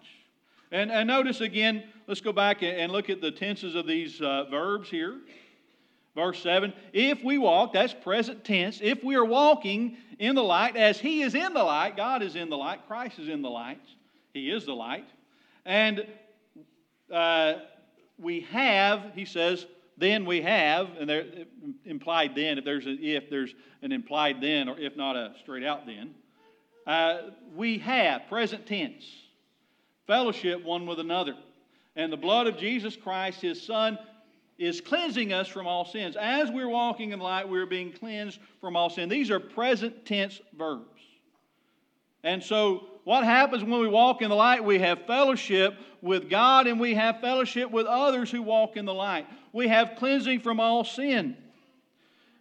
And, 0.71 0.91
and 0.91 1.07
notice 1.07 1.41
again, 1.41 1.83
let's 2.07 2.21
go 2.21 2.33
back 2.33 2.63
and 2.63 2.91
look 2.91 3.09
at 3.09 3.21
the 3.21 3.31
tenses 3.31 3.75
of 3.75 3.85
these 3.85 4.21
uh, 4.21 4.45
verbs 4.49 4.89
here. 4.89 5.17
Verse 6.15 6.41
7 6.41 6.73
If 6.93 7.23
we 7.23 7.37
walk, 7.37 7.73
that's 7.73 7.93
present 7.93 8.43
tense, 8.43 8.79
if 8.81 9.03
we 9.03 9.15
are 9.15 9.25
walking 9.25 9.97
in 10.19 10.35
the 10.35 10.43
light 10.43 10.75
as 10.75 10.99
He 10.99 11.21
is 11.21 11.35
in 11.35 11.53
the 11.53 11.63
light, 11.63 11.95
God 11.95 12.23
is 12.23 12.35
in 12.35 12.49
the 12.49 12.57
light, 12.57 12.87
Christ 12.87 13.19
is 13.19 13.29
in 13.29 13.41
the 13.41 13.49
light, 13.49 13.81
he 14.37 14.51
is 14.51 14.65
the 14.65 14.73
light. 14.73 15.07
And 15.65 16.05
uh, 17.11 17.53
we 18.17 18.41
have, 18.41 19.11
he 19.15 19.25
says, 19.25 19.65
then 19.97 20.25
we 20.25 20.41
have, 20.41 20.89
and 20.99 21.09
there 21.09 21.25
implied 21.85 22.35
then, 22.35 22.59
if 22.59 22.65
there's 22.65 22.85
an 22.85 22.99
if 23.01 23.29
there's 23.29 23.55
an 23.81 23.91
implied 23.91 24.41
then, 24.41 24.69
or 24.69 24.77
if 24.79 24.95
not 24.95 25.15
a 25.15 25.33
straight 25.41 25.63
out 25.63 25.87
then, 25.87 26.13
uh, 26.85 27.31
we 27.55 27.79
have 27.79 28.27
present 28.29 28.67
tense 28.67 29.05
fellowship 30.05 30.63
one 30.63 30.85
with 30.85 30.99
another, 30.99 31.33
and 31.95 32.13
the 32.13 32.17
blood 32.17 32.45
of 32.45 32.57
Jesus 32.57 32.95
Christ, 32.95 33.41
His 33.41 33.61
Son, 33.61 33.97
is 34.59 34.81
cleansing 34.81 35.33
us 35.33 35.47
from 35.47 35.65
all 35.65 35.83
sins. 35.83 36.15
As 36.15 36.51
we're 36.51 36.69
walking 36.69 37.11
in 37.11 37.19
light, 37.19 37.49
we're 37.49 37.65
being 37.65 37.91
cleansed 37.91 38.39
from 38.61 38.75
all 38.75 38.89
sin. 38.91 39.09
These 39.09 39.31
are 39.31 39.39
present 39.39 40.05
tense 40.05 40.39
verbs, 40.55 41.01
and 42.27 42.43
so 42.43 42.83
what 43.05 43.23
happens 43.23 43.63
when 43.63 43.79
we 43.79 43.87
walk 43.87 44.21
in 44.21 44.27
the 44.27 44.35
light? 44.35 44.61
We 44.61 44.79
have 44.79 45.05
fellowship 45.07 45.75
with 46.01 46.29
God 46.29 46.67
and 46.67 46.77
we 46.77 46.93
have 46.93 47.21
fellowship 47.21 47.71
with 47.71 47.85
others 47.85 48.29
who 48.29 48.41
walk 48.41 48.75
in 48.75 48.83
the 48.83 48.93
light. 48.93 49.25
We 49.53 49.69
have 49.69 49.93
cleansing 49.97 50.41
from 50.41 50.59
all 50.59 50.83
sin. 50.83 51.37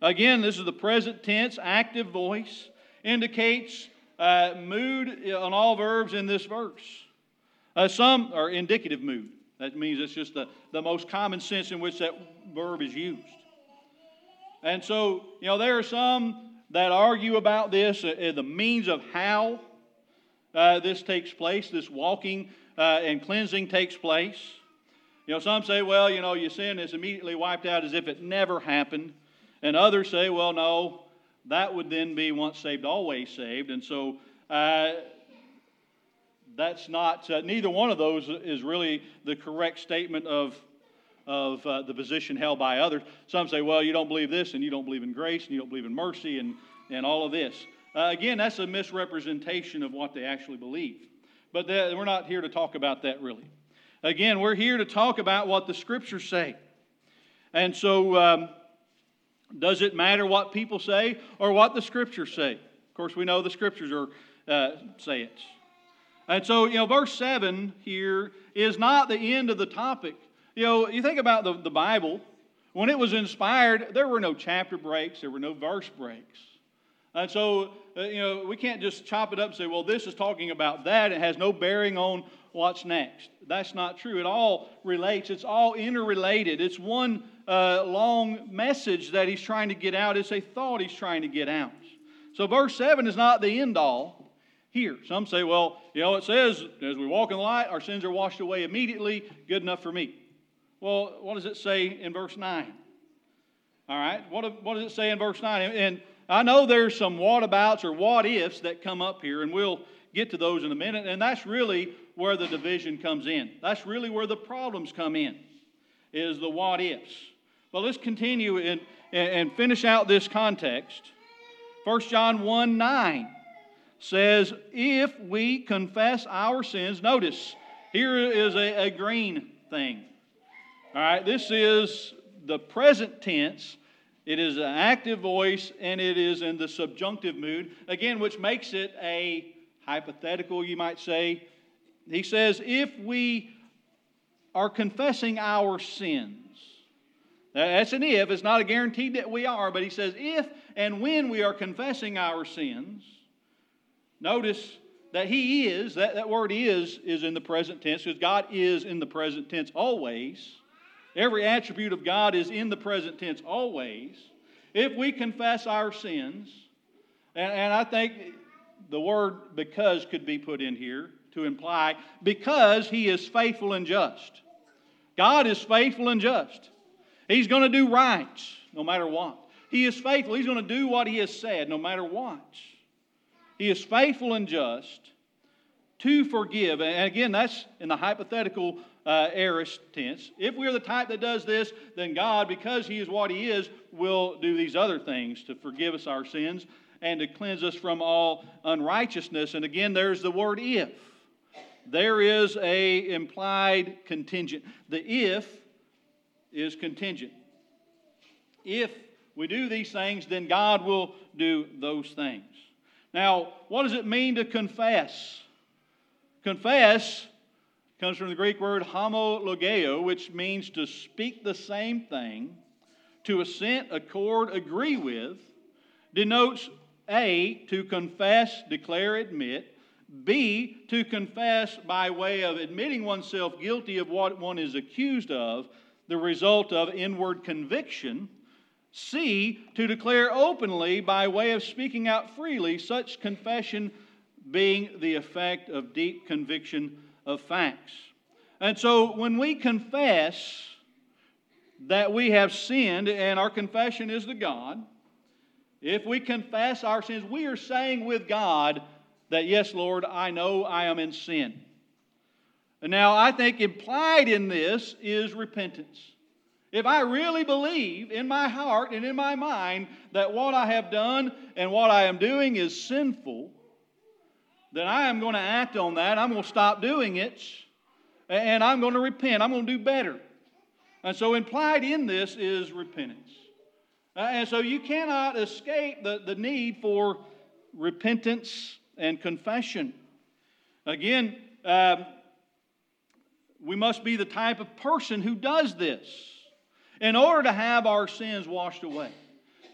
Again, 0.03 0.41
this 0.41 0.59
is 0.59 0.65
the 0.65 0.73
present 0.73 1.23
tense, 1.23 1.57
active 1.63 2.09
voice, 2.09 2.69
indicates 3.05 3.89
uh, 4.19 4.55
mood 4.59 5.31
on 5.31 5.53
all 5.55 5.77
verbs 5.77 6.15
in 6.15 6.27
this 6.27 6.45
verse. 6.47 6.83
Uh, 7.77 7.87
some 7.87 8.33
are 8.33 8.51
indicative 8.51 9.01
mood. 9.01 9.29
That 9.61 9.77
means 9.77 10.01
it's 10.01 10.13
just 10.13 10.35
the, 10.35 10.49
the 10.73 10.83
most 10.83 11.09
common 11.09 11.39
sense 11.39 11.71
in 11.71 11.79
which 11.79 12.01
that 12.01 12.11
verb 12.53 12.83
is 12.83 12.93
used. 12.93 13.23
And 14.65 14.83
so, 14.83 15.27
you 15.41 15.47
know, 15.47 15.59
there 15.59 15.79
are 15.79 15.85
some 15.85 16.47
that 16.71 16.91
argue 16.91 17.37
about 17.37 17.71
this, 17.71 18.03
uh, 18.03 18.33
the 18.35 18.43
means 18.43 18.89
of 18.89 19.01
how 19.13 19.61
uh, 20.57 20.81
this 20.81 21.03
takes 21.03 21.33
place, 21.33 21.71
this 21.71 21.89
walking 21.89 22.49
uh, 22.79 23.01
and 23.05 23.23
cleansing 23.23 23.69
takes 23.69 23.95
place. 23.95 24.39
You 25.27 25.35
know, 25.35 25.41
some 25.41 25.63
say, 25.63 25.83
well, 25.83 26.09
you 26.09 26.23
know, 26.23 26.35
your 26.35 26.51
sin 26.51 26.79
is 26.79 26.95
immediately 26.95 27.35
wiped 27.35 27.67
out 27.67 27.85
as 27.85 27.93
if 27.93 28.09
it 28.09 28.23
never 28.23 28.59
happened. 28.59 29.13
And 29.63 29.77
others 29.77 30.11
say, 30.11 30.31
well, 30.31 30.53
no, 30.53 31.03
that 31.47 31.75
would 31.75 31.91
then 31.91 32.15
be 32.15 32.33
once 32.33 32.59
saved, 32.59 32.85
always 32.85 33.29
saved. 33.29 33.71
And 33.71 33.85
so 33.85 34.17
uh, 34.49 34.93
that's 36.57 36.89
not, 36.89 37.29
uh, 37.29 37.41
neither 37.41 37.69
one 37.69 37.91
of 37.91 37.99
those 37.99 38.29
is 38.29 38.63
really 38.63 39.03
the 39.25 39.37
correct 39.37 39.79
statement 39.81 40.27
of, 40.27 40.55
of 41.27 41.67
uh, 41.67 41.83
the 41.83 41.93
position 41.93 42.37
held 42.37 42.59
by 42.59 42.79
others. 42.79 43.03
Some 43.27 43.49
say, 43.49 43.61
well, 43.63 43.83
you 43.83 43.93
don't 43.93 44.09
believe 44.09 44.31
this, 44.31 44.55
and 44.55 44.63
you 44.63 44.71
don't 44.71 44.85
believe 44.85 45.03
in 45.03 45.13
grace, 45.13 45.43
and 45.45 45.53
you 45.53 45.59
don't 45.59 45.69
believe 45.69 45.87
in 45.87 45.95
mercy, 45.95 46.39
and, 46.39 46.55
and 46.91 47.05
all 47.05 47.27
of 47.27 47.33
this. 47.33 47.55
Uh, 47.97 48.11
again, 48.11 48.37
that's 48.37 48.59
a 48.59 48.67
misrepresentation 48.67 49.83
of 49.83 49.91
what 49.91 50.13
they 50.13 50.23
actually 50.23 50.59
believe. 50.59 50.99
But 51.55 51.67
we're 51.67 52.05
not 52.05 52.27
here 52.27 52.43
to 52.43 52.49
talk 52.51 52.75
about 52.75 53.01
that 53.03 53.23
really. 53.23 53.49
Again, 54.03 54.41
we're 54.41 54.55
here 54.55 54.77
to 54.77 54.85
talk 54.85 55.19
about 55.19 55.49
what 55.49 55.67
the 55.67 55.73
scriptures 55.73 56.29
say. 56.29 56.57
And 57.55 57.75
so, 57.75 58.15
um, 58.17 58.51
does 59.59 59.81
it 59.81 59.97
matter 59.97 60.27
what 60.27 60.53
people 60.53 60.79
say 60.79 61.19
or 61.39 61.53
what 61.53 61.75
the 61.75 61.81
scriptures 61.81 62.35
say? 62.35 62.53
Of 62.53 62.95
course, 62.95 63.17
we 63.17 63.25
know 63.25 63.41
the 63.41 63.49
scriptures 63.49 63.91
are 63.91 64.09
uh, 64.47 64.77
say 64.99 65.23
it. 65.23 65.39
And 66.29 66.45
so, 66.45 66.67
you 66.67 66.75
know, 66.75 66.87
verse 66.87 67.15
7 67.15 67.73
here 67.81 68.33
is 68.55 68.79
not 68.79 69.09
the 69.09 69.35
end 69.35 69.49
of 69.49 69.57
the 69.57 69.67
topic. 69.67 70.17
You 70.55 70.65
know, 70.65 70.89
you 70.89 71.01
think 71.01 71.19
about 71.19 71.45
the, 71.45 71.55
the 71.55 71.71
Bible, 71.71 72.21
when 72.75 72.91
it 72.91 72.99
was 72.99 73.15
inspired, 73.15 73.89
there 73.95 74.07
were 74.07 74.21
no 74.21 74.35
chapter 74.35 74.77
breaks, 74.77 75.23
there 75.23 75.31
were 75.31 75.41
no 75.41 75.55
verse 75.55 75.89
breaks. 75.89 76.41
And 77.15 77.31
so, 77.31 77.71
you 77.97 78.21
know, 78.21 78.45
we 78.47 78.57
can't 78.57 78.81
just 78.81 79.07
chop 79.07 79.33
it 79.33 79.39
up 79.39 79.49
and 79.49 79.57
say, 79.57 79.67
well, 79.67 79.83
this 79.83 80.07
is 80.07 80.15
talking 80.15 80.51
about 80.51 80.85
that. 80.85 81.13
It 81.13 81.19
has 81.19 81.39
no 81.39 81.53
bearing 81.53 81.97
on 81.97 82.25
what's 82.53 82.85
next. 82.85 83.31
That's 83.47 83.75
not 83.75 83.99
true. 83.99 84.21
It 84.21 84.27
all 84.27 84.69
relates, 84.85 85.31
it's 85.31 85.45
all 85.45 85.75
interrelated. 85.75 86.61
It's 86.61 86.79
one 86.79 87.25
uh, 87.49 87.85
long 87.85 88.49
message 88.51 89.13
that 89.13 89.29
he's 89.29 89.41
trying 89.41 89.69
to 89.71 89.75
get 89.75 89.95
out, 89.95 90.17
it's 90.17 90.33
a 90.33 90.41
thought 90.41 90.81
he's 90.81 90.93
trying 90.93 91.23
to 91.23 91.29
get 91.29 91.49
out. 91.49 91.73
So, 92.35 92.47
verse 92.47 92.77
7 92.77 93.07
is 93.07 93.17
not 93.17 93.41
the 93.41 93.61
end 93.61 93.79
all 93.79 94.35
here. 94.71 94.99
Some 95.07 95.27
say, 95.27 95.43
well, 95.43 95.81
you 95.95 96.03
know, 96.03 96.17
it 96.17 96.25
says, 96.25 96.63
as 96.83 96.97
we 96.97 97.07
walk 97.07 97.31
in 97.31 97.39
the 97.39 97.43
light, 97.43 97.69
our 97.69 97.81
sins 97.81 98.05
are 98.05 98.11
washed 98.11 98.41
away 98.41 98.65
immediately, 98.65 99.25
good 99.49 99.63
enough 99.63 99.83
for 99.83 99.91
me. 99.91 100.17
Well, 100.81 101.17
what 101.23 101.35
does 101.35 101.47
it 101.47 101.57
say 101.57 101.87
in 101.87 102.13
verse 102.13 102.37
9? 102.37 102.75
All 103.89 103.99
right, 103.99 104.31
what, 104.31 104.63
what 104.63 104.75
does 104.75 104.93
it 104.93 104.95
say 104.95 105.11
in 105.11 105.19
verse 105.19 105.41
9? 105.41 105.71
And 105.71 106.03
I 106.29 106.43
know 106.43 106.67
there's 106.67 106.97
some 106.97 107.19
whatabouts 107.19 107.85
or 107.85 107.93
what 107.93 108.27
ifs 108.27 108.61
that 108.61 108.83
come 108.83 109.01
up 109.01 109.23
here, 109.23 109.43
and 109.43 109.53
we'll 109.53 109.81
get 110.15 110.31
to 110.31 110.37
those 110.37 110.65
in 110.65 110.73
a 110.73 110.75
minute. 110.75 111.07
And 111.07 111.23
that's 111.23 111.47
really 111.47 111.95
where 112.17 112.37
the 112.37 112.49
division 112.49 112.99
comes 112.99 113.27
in. 113.27 113.51
That's 113.63 113.87
really 113.87 114.11
where 114.11 114.27
the 114.27 114.37
problems 114.37 114.93
come 114.93 115.15
in, 115.15 115.37
is 116.13 116.41
the 116.41 116.49
what 116.49 116.81
ifs. 116.81 117.15
Well, 117.71 117.83
let's 117.83 117.99
continue 117.99 118.59
and, 118.59 118.81
and 119.13 119.53
finish 119.53 119.85
out 119.85 120.09
this 120.09 120.27
context. 120.27 121.03
1 121.85 122.01
John 122.01 122.43
1 122.43 122.77
9 122.77 123.29
says, 124.01 124.53
If 124.73 125.19
we 125.21 125.61
confess 125.61 126.27
our 126.29 126.63
sins, 126.63 127.03
notice, 127.03 127.55
here 127.93 128.19
is 128.19 128.57
a, 128.57 128.87
a 128.87 128.91
green 128.91 129.53
thing. 129.71 130.03
All 130.95 131.03
right, 131.03 131.25
this 131.25 131.51
is 131.51 132.15
the 132.47 132.59
present 132.59 133.23
tense 133.23 133.77
it 134.27 134.41
is 134.41 134.57
an 134.57 134.65
active 134.65 135.21
voice 135.21 135.73
and 135.81 136.01
it 136.01 136.19
is 136.19 136.43
in 136.43 136.59
the 136.59 136.67
subjunctive 136.67 137.37
mood, 137.37 137.71
again, 137.87 138.19
which 138.19 138.39
makes 138.41 138.75
it 138.75 138.93
a 139.01 139.55
hypothetical, 139.87 140.65
you 140.65 140.77
might 140.77 140.99
say. 140.99 141.47
He 142.11 142.25
says, 142.25 142.61
if 142.65 142.91
we 142.99 143.57
are 144.53 144.69
confessing 144.69 145.39
our 145.39 145.79
sins, 145.79 146.59
that's 147.55 147.93
an 147.93 148.03
if, 148.03 148.31
it's 148.31 148.43
not 148.43 148.61
a 148.61 148.65
guarantee 148.65 149.11
that 149.11 149.31
we 149.31 149.47
are, 149.47 149.71
but 149.71 149.83
he 149.83 149.91
says, 149.91 150.13
if 150.17 150.47
and 150.75 151.01
when 151.01 151.29
we 151.29 151.43
are 151.43 151.55
confessing 151.55 152.19
our 152.19 152.45
sins, 152.45 153.03
notice 154.21 154.77
that 155.13 155.29
he 155.29 155.69
is, 155.69 155.95
that, 155.95 156.17
that 156.17 156.29
word 156.29 156.53
is, 156.53 156.99
is 157.05 157.23
in 157.23 157.33
the 157.33 157.41
present 157.41 157.81
tense, 157.81 158.03
because 158.03 158.21
God 158.21 158.47
is 158.51 158.85
in 158.85 158.99
the 158.99 159.07
present 159.07 159.49
tense 159.49 159.71
always. 159.75 160.57
Every 161.17 161.45
attribute 161.45 161.95
of 161.95 162.05
God 162.05 162.35
is 162.35 162.51
in 162.51 162.69
the 162.69 162.77
present 162.77 163.19
tense 163.19 163.41
always. 163.45 164.17
If 164.75 164.95
we 164.95 165.13
confess 165.13 165.67
our 165.67 165.91
sins, 165.91 166.49
and, 167.35 167.51
and 167.51 167.73
I 167.73 167.85
think 167.85 168.13
the 168.91 169.01
word 169.01 169.57
because 169.57 170.05
could 170.05 170.27
be 170.27 170.39
put 170.39 170.61
in 170.61 170.77
here 170.77 171.11
to 171.33 171.45
imply 171.45 171.97
because 172.23 172.89
he 172.89 173.09
is 173.09 173.27
faithful 173.27 173.73
and 173.73 173.87
just. 173.87 174.43
God 175.17 175.47
is 175.47 175.59
faithful 175.59 176.11
and 176.11 176.21
just. 176.21 176.71
He's 177.29 177.47
going 177.47 177.63
to 177.63 177.69
do 177.71 177.89
right 177.89 178.43
no 178.75 178.85
matter 178.85 179.07
what. 179.07 179.39
He 179.71 179.87
is 179.87 179.99
faithful. 179.99 180.35
He's 180.35 180.47
going 180.47 180.67
to 180.67 180.75
do 180.75 180.87
what 180.87 181.07
he 181.07 181.17
has 181.19 181.35
said 181.35 181.69
no 181.69 181.79
matter 181.79 182.05
what. 182.05 182.45
He 183.59 183.71
is 183.71 183.83
faithful 183.83 184.35
and 184.35 184.47
just 184.47 185.01
to 186.01 186.25
forgive. 186.27 186.81
And 186.81 187.07
again, 187.07 187.33
that's 187.33 187.65
in 187.81 187.89
the 187.89 187.97
hypothetical 187.97 188.79
uh, 189.07 189.31
aorist 189.33 189.81
tense. 189.93 190.33
If 190.37 190.57
we 190.57 190.67
are 190.67 190.73
the 190.73 190.81
type 190.81 191.09
that 191.09 191.21
does 191.21 191.45
this, 191.45 191.73
then 191.95 192.13
God, 192.13 192.49
because 192.49 192.87
He 192.87 192.99
is 192.99 193.09
what 193.09 193.31
He 193.31 193.49
is, 193.49 193.71
will 193.93 194.39
do 194.41 194.57
these 194.57 194.75
other 194.75 194.99
things 194.99 195.45
to 195.45 195.55
forgive 195.55 195.95
us 195.95 196.07
our 196.07 196.25
sins 196.25 196.67
and 197.01 197.21
to 197.21 197.29
cleanse 197.29 197.63
us 197.63 197.75
from 197.75 198.03
all 198.03 198.45
unrighteousness. 198.65 199.55
And 199.55 199.65
again, 199.65 199.93
there's 199.93 200.23
the 200.23 200.31
word 200.31 200.59
if. 200.61 200.91
There 201.89 202.21
is 202.21 202.57
a 202.57 203.11
implied 203.11 203.99
contingent. 204.07 204.65
The 204.89 205.01
if 205.07 205.47
is 206.53 206.75
contingent. 206.75 207.33
If 208.65 208.91
we 209.37 209.47
do 209.47 209.69
these 209.69 209.93
things, 209.93 210.27
then 210.27 210.49
God 210.49 210.85
will 210.85 211.15
do 211.37 211.67
those 211.79 212.09
things. 212.11 212.45
Now, 213.15 213.53
what 213.69 213.85
does 213.85 213.93
it 213.93 214.05
mean 214.05 214.35
to 214.35 214.45
confess? 214.45 215.41
Confess 216.43 217.27
comes 217.99 218.19
from 218.19 218.29
the 218.29 218.35
Greek 218.35 218.61
word 218.61 218.83
homologeo, 218.83 220.03
which 220.03 220.33
means 220.33 220.69
to 220.71 220.87
speak 220.87 221.43
the 221.43 221.55
same 221.55 222.03
thing, 222.03 222.55
to 223.25 223.41
assent, 223.41 223.89
accord, 223.91 224.51
agree 224.53 224.97
with, 224.97 225.39
denotes 226.15 226.69
A, 227.09 227.65
to 227.71 227.85
confess, 227.85 228.63
declare, 228.69 229.17
admit, 229.17 229.73
B, 230.25 230.85
to 230.89 231.05
confess 231.05 231.77
by 231.87 232.11
way 232.11 232.45
of 232.45 232.59
admitting 232.59 233.05
oneself 233.05 233.61
guilty 233.61 233.99
of 233.99 234.09
what 234.09 234.39
one 234.39 234.59
is 234.59 234.75
accused 234.75 235.31
of, 235.31 235.69
the 236.09 236.17
result 236.17 236.73
of 236.73 236.95
inward 236.95 237.45
conviction. 237.45 238.29
C, 238.93 239.59
to 239.75 239.87
declare 239.87 240.33
openly 240.33 241.01
by 241.01 241.29
way 241.29 241.53
of 241.53 241.65
speaking 241.65 242.09
out 242.09 242.37
freely, 242.37 242.79
such 242.79 243.21
confession 243.21 243.91
being 244.51 244.91
the 245.01 245.15
effect 245.15 245.71
of 245.71 245.93
deep 245.93 246.27
conviction 246.27 246.97
of 247.27 247.41
facts. 247.43 247.93
And 248.61 248.79
so 248.79 249.17
when 249.17 249.37
we 249.37 249.57
confess 249.57 250.63
that 251.89 252.13
we 252.13 252.31
have 252.31 252.53
sinned, 252.55 253.09
and 253.09 253.39
our 253.39 253.51
confession 253.51 254.09
is 254.09 254.25
to 254.25 254.35
God, 254.35 254.83
if 255.83 256.07
we 256.07 256.21
confess 256.21 256.85
our 256.85 257.03
sins, 257.03 257.31
we 257.31 257.47
are 257.47 257.57
saying 257.57 258.07
with 258.07 258.27
God 258.27 258.81
that, 259.29 259.47
yes, 259.47 259.75
Lord, 259.75 260.05
I 260.05 260.31
know 260.31 260.65
I 260.65 260.85
am 260.85 260.99
in 260.99 261.13
sin. 261.13 261.61
And 262.81 262.91
now, 262.91 263.17
I 263.17 263.33
think 263.33 263.61
implied 263.61 264.29
in 264.29 264.49
this 264.49 264.95
is 265.03 265.33
repentance. 265.33 265.99
If 266.73 266.87
I 266.87 267.01
really 267.01 267.45
believe 267.45 268.11
in 268.11 268.29
my 268.29 268.49
heart 268.49 268.93
and 268.93 269.05
in 269.05 269.17
my 269.17 269.35
mind 269.35 269.89
that 270.13 270.33
what 270.33 270.55
I 270.55 270.67
have 270.67 270.91
done 270.91 271.33
and 271.57 271.73
what 271.73 271.91
I 271.91 272.05
am 272.05 272.19
doing 272.19 272.57
is 272.57 272.81
sinful, 272.85 273.51
then 274.77 274.87
I 274.87 275.09
am 275.09 275.21
going 275.21 275.33
to 275.33 275.41
act 275.41 275.77
on 275.77 275.95
that. 275.95 276.19
I'm 276.19 276.31
going 276.31 276.43
to 276.43 276.49
stop 276.49 276.83
doing 276.83 277.17
it, 277.17 277.43
and 278.29 278.63
I'm 278.63 278.81
going 278.81 278.93
to 278.93 279.01
repent. 279.01 279.43
I'm 279.43 279.51
going 279.51 279.67
to 279.67 279.79
do 279.79 279.83
better. 279.83 280.21
And 281.03 281.17
so, 281.17 281.35
implied 281.35 281.83
in 281.83 282.07
this 282.07 282.37
is 282.37 282.73
repentance. 282.73 283.31
Uh, 284.15 284.21
and 284.21 284.49
so, 284.49 284.59
you 284.59 284.81
cannot 284.81 285.39
escape 285.39 286.05
the, 286.05 286.21
the 286.27 286.35
need 286.35 286.79
for 286.83 287.17
repentance 287.75 288.79
and 288.99 289.19
confession. 289.21 289.95
Again, 290.85 291.37
um, 291.65 292.05
we 293.65 293.77
must 293.77 294.05
be 294.05 294.17
the 294.17 294.25
type 294.27 294.61
of 294.61 294.77
person 294.77 295.23
who 295.23 295.35
does 295.35 295.75
this 295.75 296.07
in 297.01 297.17
order 297.17 297.45
to 297.45 297.53
have 297.53 297.87
our 297.87 298.07
sins 298.09 298.47
washed 298.47 298.83
away. 298.83 299.11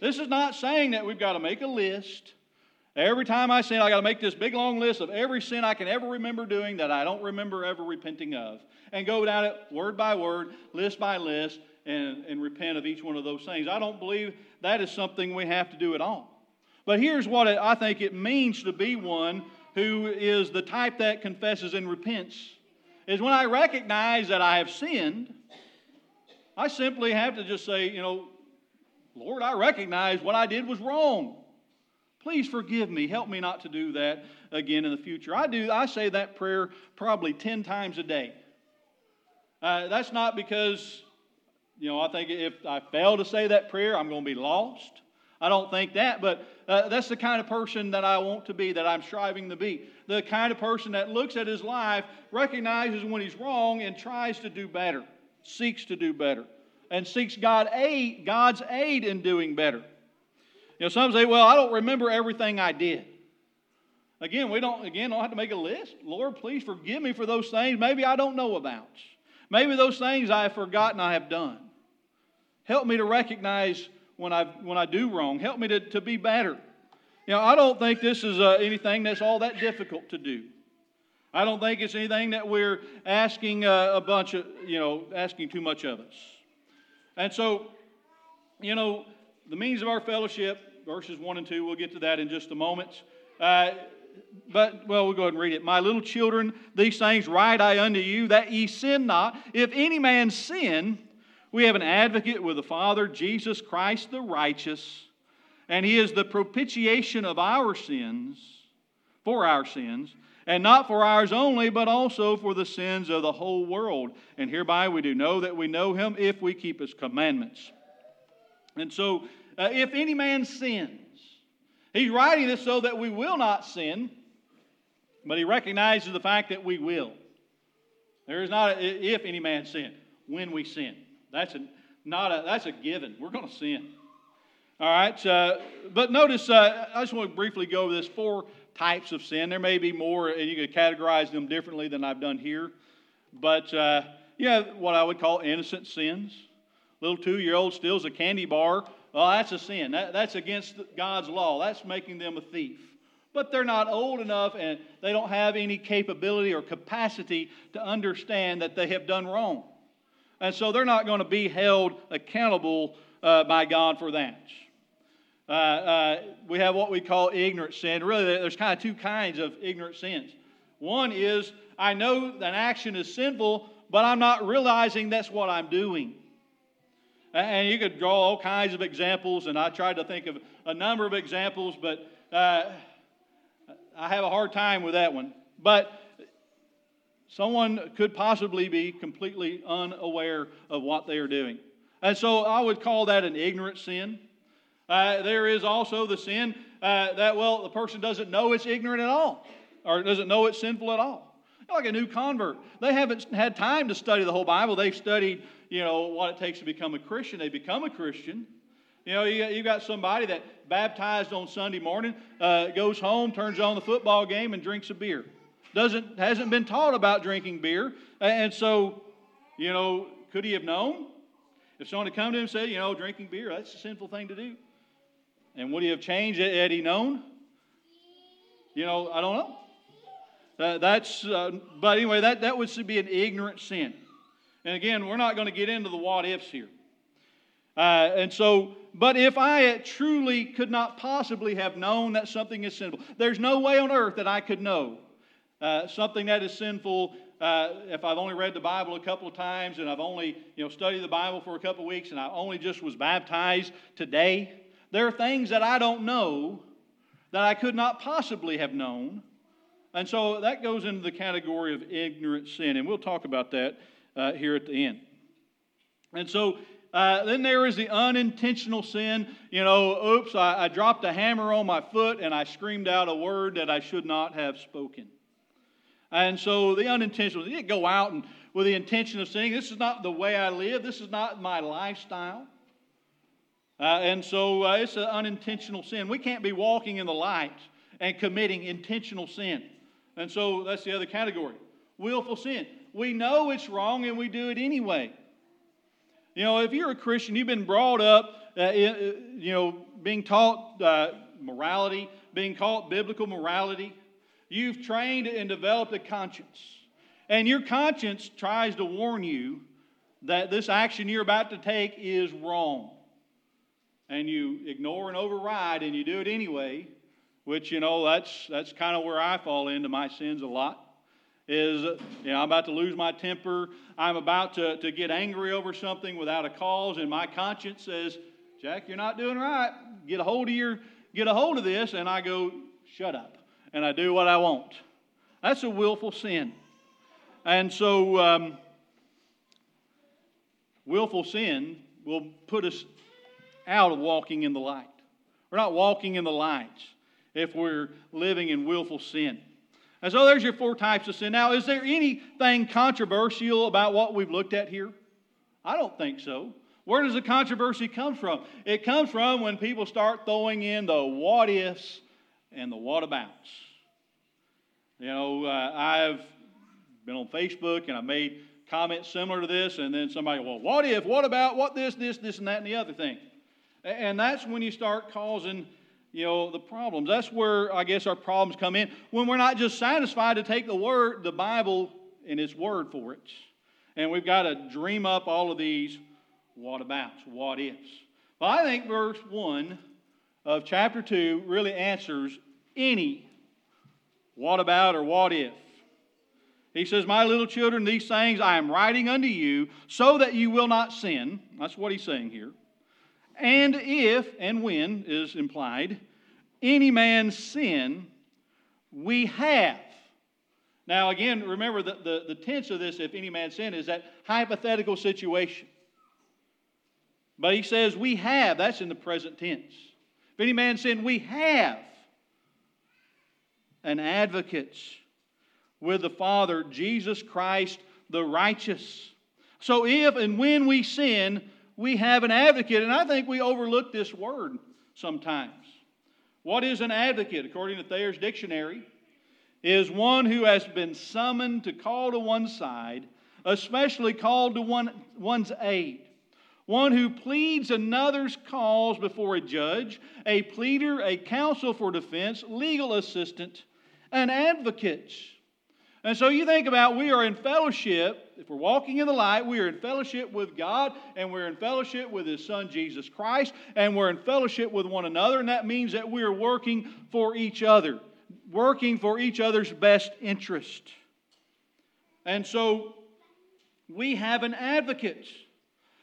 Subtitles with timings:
[0.00, 2.34] This is not saying that we've got to make a list.
[2.94, 5.64] Every time I sin, I got to make this big long list of every sin
[5.64, 8.60] I can ever remember doing that I don't remember ever repenting of,
[8.92, 13.02] and go down it word by word, list by list, and, and repent of each
[13.02, 13.66] one of those things.
[13.66, 16.42] I don't believe that is something we have to do at all.
[16.84, 20.98] But here's what it, I think it means to be one who is the type
[20.98, 22.36] that confesses and repents
[23.06, 25.32] is when I recognize that I have sinned,
[26.56, 28.28] I simply have to just say, you know,
[29.16, 31.41] Lord, I recognize what I did was wrong.
[32.22, 33.08] Please forgive me.
[33.08, 35.34] Help me not to do that again in the future.
[35.34, 35.70] I do.
[35.70, 38.32] I say that prayer probably 10 times a day.
[39.60, 41.02] Uh, that's not because,
[41.78, 44.34] you know, I think if I fail to say that prayer, I'm going to be
[44.34, 45.02] lost.
[45.40, 48.54] I don't think that, but uh, that's the kind of person that I want to
[48.54, 49.88] be, that I'm striving to be.
[50.06, 54.38] The kind of person that looks at his life, recognizes when he's wrong, and tries
[54.40, 55.04] to do better,
[55.42, 56.44] seeks to do better,
[56.92, 59.82] and seeks God aid, God's aid in doing better.
[60.78, 63.04] You know, some say, well, I don't remember everything I did.
[64.20, 65.96] Again, we don't, again, don't have to make a list.
[66.04, 68.88] Lord, please forgive me for those things maybe I don't know about.
[69.50, 71.58] Maybe those things I have forgotten I have done.
[72.64, 75.40] Help me to recognize when I, when I do wrong.
[75.40, 76.56] Help me to, to be better.
[77.26, 80.44] You know, I don't think this is uh, anything that's all that difficult to do.
[81.34, 85.48] I don't think it's anything that we're asking uh, a bunch of, you know, asking
[85.48, 86.14] too much of us.
[87.16, 87.68] And so,
[88.60, 89.06] you know,
[89.52, 92.50] the means of our fellowship, verses 1 and 2, we'll get to that in just
[92.52, 92.88] a moment.
[93.38, 93.72] Uh,
[94.50, 95.62] but, well, we'll go ahead and read it.
[95.62, 99.36] My little children, these things write I unto you, that ye sin not.
[99.52, 100.98] If any man sin,
[101.52, 105.02] we have an advocate with the Father, Jesus Christ the righteous,
[105.68, 108.38] and he is the propitiation of our sins,
[109.22, 113.32] for our sins, and not for ours only, but also for the sins of the
[113.32, 114.12] whole world.
[114.38, 117.70] And hereby we do know that we know him if we keep his commandments.
[118.76, 119.24] And so,
[119.58, 121.00] uh, if any man sins,
[121.92, 124.10] he's writing this so that we will not sin,
[125.24, 127.12] but he recognizes the fact that we will.
[128.26, 129.92] There is not a, if any man sin,
[130.26, 130.96] when we sin.
[131.32, 131.66] That's a,
[132.04, 133.16] not a, that's a given.
[133.20, 133.88] We're going to sin.
[134.80, 135.26] All right.
[135.26, 135.58] Uh,
[135.92, 139.50] but notice, uh, I just want to briefly go over this four types of sin.
[139.50, 142.72] There may be more, and you could categorize them differently than I've done here.
[143.32, 144.02] But uh,
[144.36, 146.32] you have what I would call innocent sins.
[147.00, 148.84] Little two year old steals a candy bar.
[149.12, 149.92] Well, that's a sin.
[149.92, 151.60] That, that's against God's law.
[151.60, 152.78] That's making them a thief.
[153.34, 158.62] But they're not old enough and they don't have any capability or capacity to understand
[158.62, 159.64] that they have done wrong.
[160.40, 164.42] And so they're not going to be held accountable uh, by God for that.
[165.48, 168.02] Uh, uh, we have what we call ignorant sin.
[168.04, 170.30] Really, there's kind of two kinds of ignorant sins.
[170.78, 175.68] One is I know an action is sinful, but I'm not realizing that's what I'm
[175.68, 176.14] doing.
[177.34, 180.74] And you could draw all kinds of examples, and I tried to think of a
[180.74, 182.72] number of examples, but uh,
[183.96, 185.32] I have a hard time with that one.
[185.62, 185.90] But
[187.34, 191.58] Someone could possibly be completely unaware of what they are doing.
[192.02, 194.18] And so I would call that an ignorant sin.
[194.86, 199.00] Uh, there is also the sin uh, that, well, the person doesn't know it's ignorant
[199.00, 199.46] at all
[199.82, 201.34] or doesn't know it's sinful at all.
[201.70, 202.58] Like a new convert.
[202.82, 204.76] They haven't had time to study the whole Bible.
[204.76, 205.42] They've studied,
[205.72, 207.38] you know, what it takes to become a Christian.
[207.38, 208.46] They become a Christian.
[209.04, 213.58] You know, you, you got somebody that baptized on Sunday morning, uh, goes home, turns
[213.58, 215.24] on the football game, and drinks a beer
[215.74, 219.02] doesn't hasn't been taught about drinking beer, and so,
[219.58, 221.06] you know, could he have known?
[221.78, 224.08] If someone had come to him and said, you know, drinking beer, that's a sinful
[224.08, 224.54] thing to do.
[225.56, 227.22] And would he have changed it had he known?
[228.74, 229.56] You know, I don't know.
[230.58, 233.94] Uh, that's, uh, but anyway, that, that would be an ignorant sin.
[234.64, 236.68] And again, we're not going to get into the what ifs here.
[237.76, 242.76] Uh, and so, but if I truly could not possibly have known that something is
[242.76, 244.98] sinful, there's no way on earth that I could know
[245.62, 249.34] uh, something that is sinful, uh, if I've only read the Bible a couple of
[249.34, 252.18] times and I've only you know studied the Bible for a couple of weeks and
[252.18, 256.60] I only just was baptized today, there are things that I don't know
[257.30, 259.22] that I could not possibly have known.
[259.94, 263.78] And so that goes into the category of ignorant sin, and we'll talk about that
[264.16, 265.00] uh, here at the end.
[266.14, 266.58] And so
[266.92, 269.26] uh, then there is the unintentional sin.
[269.50, 273.08] You know, oops, I, I dropped a hammer on my foot and I screamed out
[273.08, 275.08] a word that I should not have spoken.
[276.10, 279.70] And so the unintentional, you didn't go out and with the intention of saying, this
[279.70, 282.46] is not the way I live, this is not my lifestyle.
[283.80, 286.08] Uh, and so uh, it's an unintentional sin.
[286.08, 287.58] We can't be walking in the light
[287.98, 289.62] and committing intentional sin.
[290.18, 291.54] And so that's the other category
[291.98, 292.66] willful sin.
[292.92, 295.12] We know it's wrong and we do it anyway.
[296.34, 300.80] You know, if you're a Christian, you've been brought up, uh, you know, being taught
[300.82, 303.94] uh, morality, being taught biblical morality.
[304.48, 306.60] You've trained and developed a conscience.
[307.28, 309.60] And your conscience tries to warn you
[310.22, 312.90] that this action you're about to take is wrong.
[314.08, 316.88] And you ignore and override and you do it anyway,
[317.44, 320.91] which, you know, that's, that's kind of where I fall into my sins a lot.
[321.52, 323.68] Is, you know, I'm about to lose my temper.
[323.98, 328.16] I'm about to, to get angry over something without a cause, and my conscience says,
[328.62, 329.70] Jack, you're not doing right.
[330.06, 330.78] Get a hold of your,
[331.14, 331.92] get a hold of this.
[331.92, 332.52] And I go,
[332.96, 333.36] shut up.
[333.74, 334.72] And I do what I want.
[335.42, 336.52] That's a willful sin.
[337.44, 338.56] And so, um,
[340.86, 342.84] willful sin will put us
[343.66, 344.88] out of walking in the light.
[345.50, 346.70] We're not walking in the light
[347.34, 349.38] if we're living in willful sin.
[350.02, 351.32] And so there's your four types of sin.
[351.32, 354.92] Now, is there anything controversial about what we've looked at here?
[355.64, 356.52] I don't think so.
[356.84, 358.44] Where does the controversy come from?
[358.64, 362.00] It comes from when people start throwing in the what ifs
[362.50, 363.48] and the what abouts.
[364.98, 366.20] You know, uh, I've
[367.06, 370.84] been on Facebook and I made comments similar to this, and then somebody, well, what
[370.84, 373.18] if, what about, what this, this, this, and that, and the other thing.
[373.84, 375.66] And that's when you start causing,
[376.12, 377.08] you know, the problems.
[377.08, 378.90] That's where I guess our problems come in.
[379.10, 381.90] When we're not just satisfied to take the word, the Bible,
[382.28, 383.30] and its word for it.
[383.96, 385.98] And we've got to dream up all of these
[386.54, 387.88] what abouts, what ifs.
[388.40, 389.78] Well, I think verse 1
[390.44, 392.38] of chapter 2 really answers
[392.76, 393.30] any
[394.34, 395.52] what about or what if.
[396.74, 400.50] He says, My little children, these things I am writing unto you so that you
[400.50, 401.40] will not sin.
[401.58, 402.52] That's what he's saying here.
[403.38, 405.98] And if and when is implied,
[406.60, 408.06] any man sin,
[408.92, 409.80] we have.
[410.86, 414.04] Now, again, remember that the, the tense of this, if any man sin, is that
[414.24, 415.68] hypothetical situation.
[417.38, 418.58] But he says, we have.
[418.58, 419.72] That's in the present tense.
[420.34, 421.78] If any man sin, we have
[423.84, 424.76] an advocate
[425.80, 427.78] with the Father, Jesus Christ
[428.12, 429.10] the righteous.
[429.58, 431.50] So if and when we sin,
[431.82, 432.82] we have an advocate.
[432.82, 434.56] And I think we overlook this word
[434.94, 435.66] sometimes.
[436.44, 438.86] What is an advocate, according to Thayer's dictionary?
[439.64, 443.06] Is one who has been summoned to call to one side,
[443.44, 446.00] especially called to one, one's aid.
[446.66, 452.94] One who pleads another's cause before a judge, a pleader, a counsel for defense, legal
[452.94, 453.64] assistant,
[454.12, 455.12] an advocate.
[456.04, 458.31] And so you think about we are in fellowship.
[458.36, 461.56] If we're walking in the light, we are in fellowship with God and we're in
[461.56, 465.38] fellowship with His Son Jesus Christ and we're in fellowship with one another.
[465.38, 468.00] And that means that we are working for each other,
[468.50, 470.82] working for each other's best interest.
[472.24, 472.94] And so
[473.88, 475.26] we have an advocate.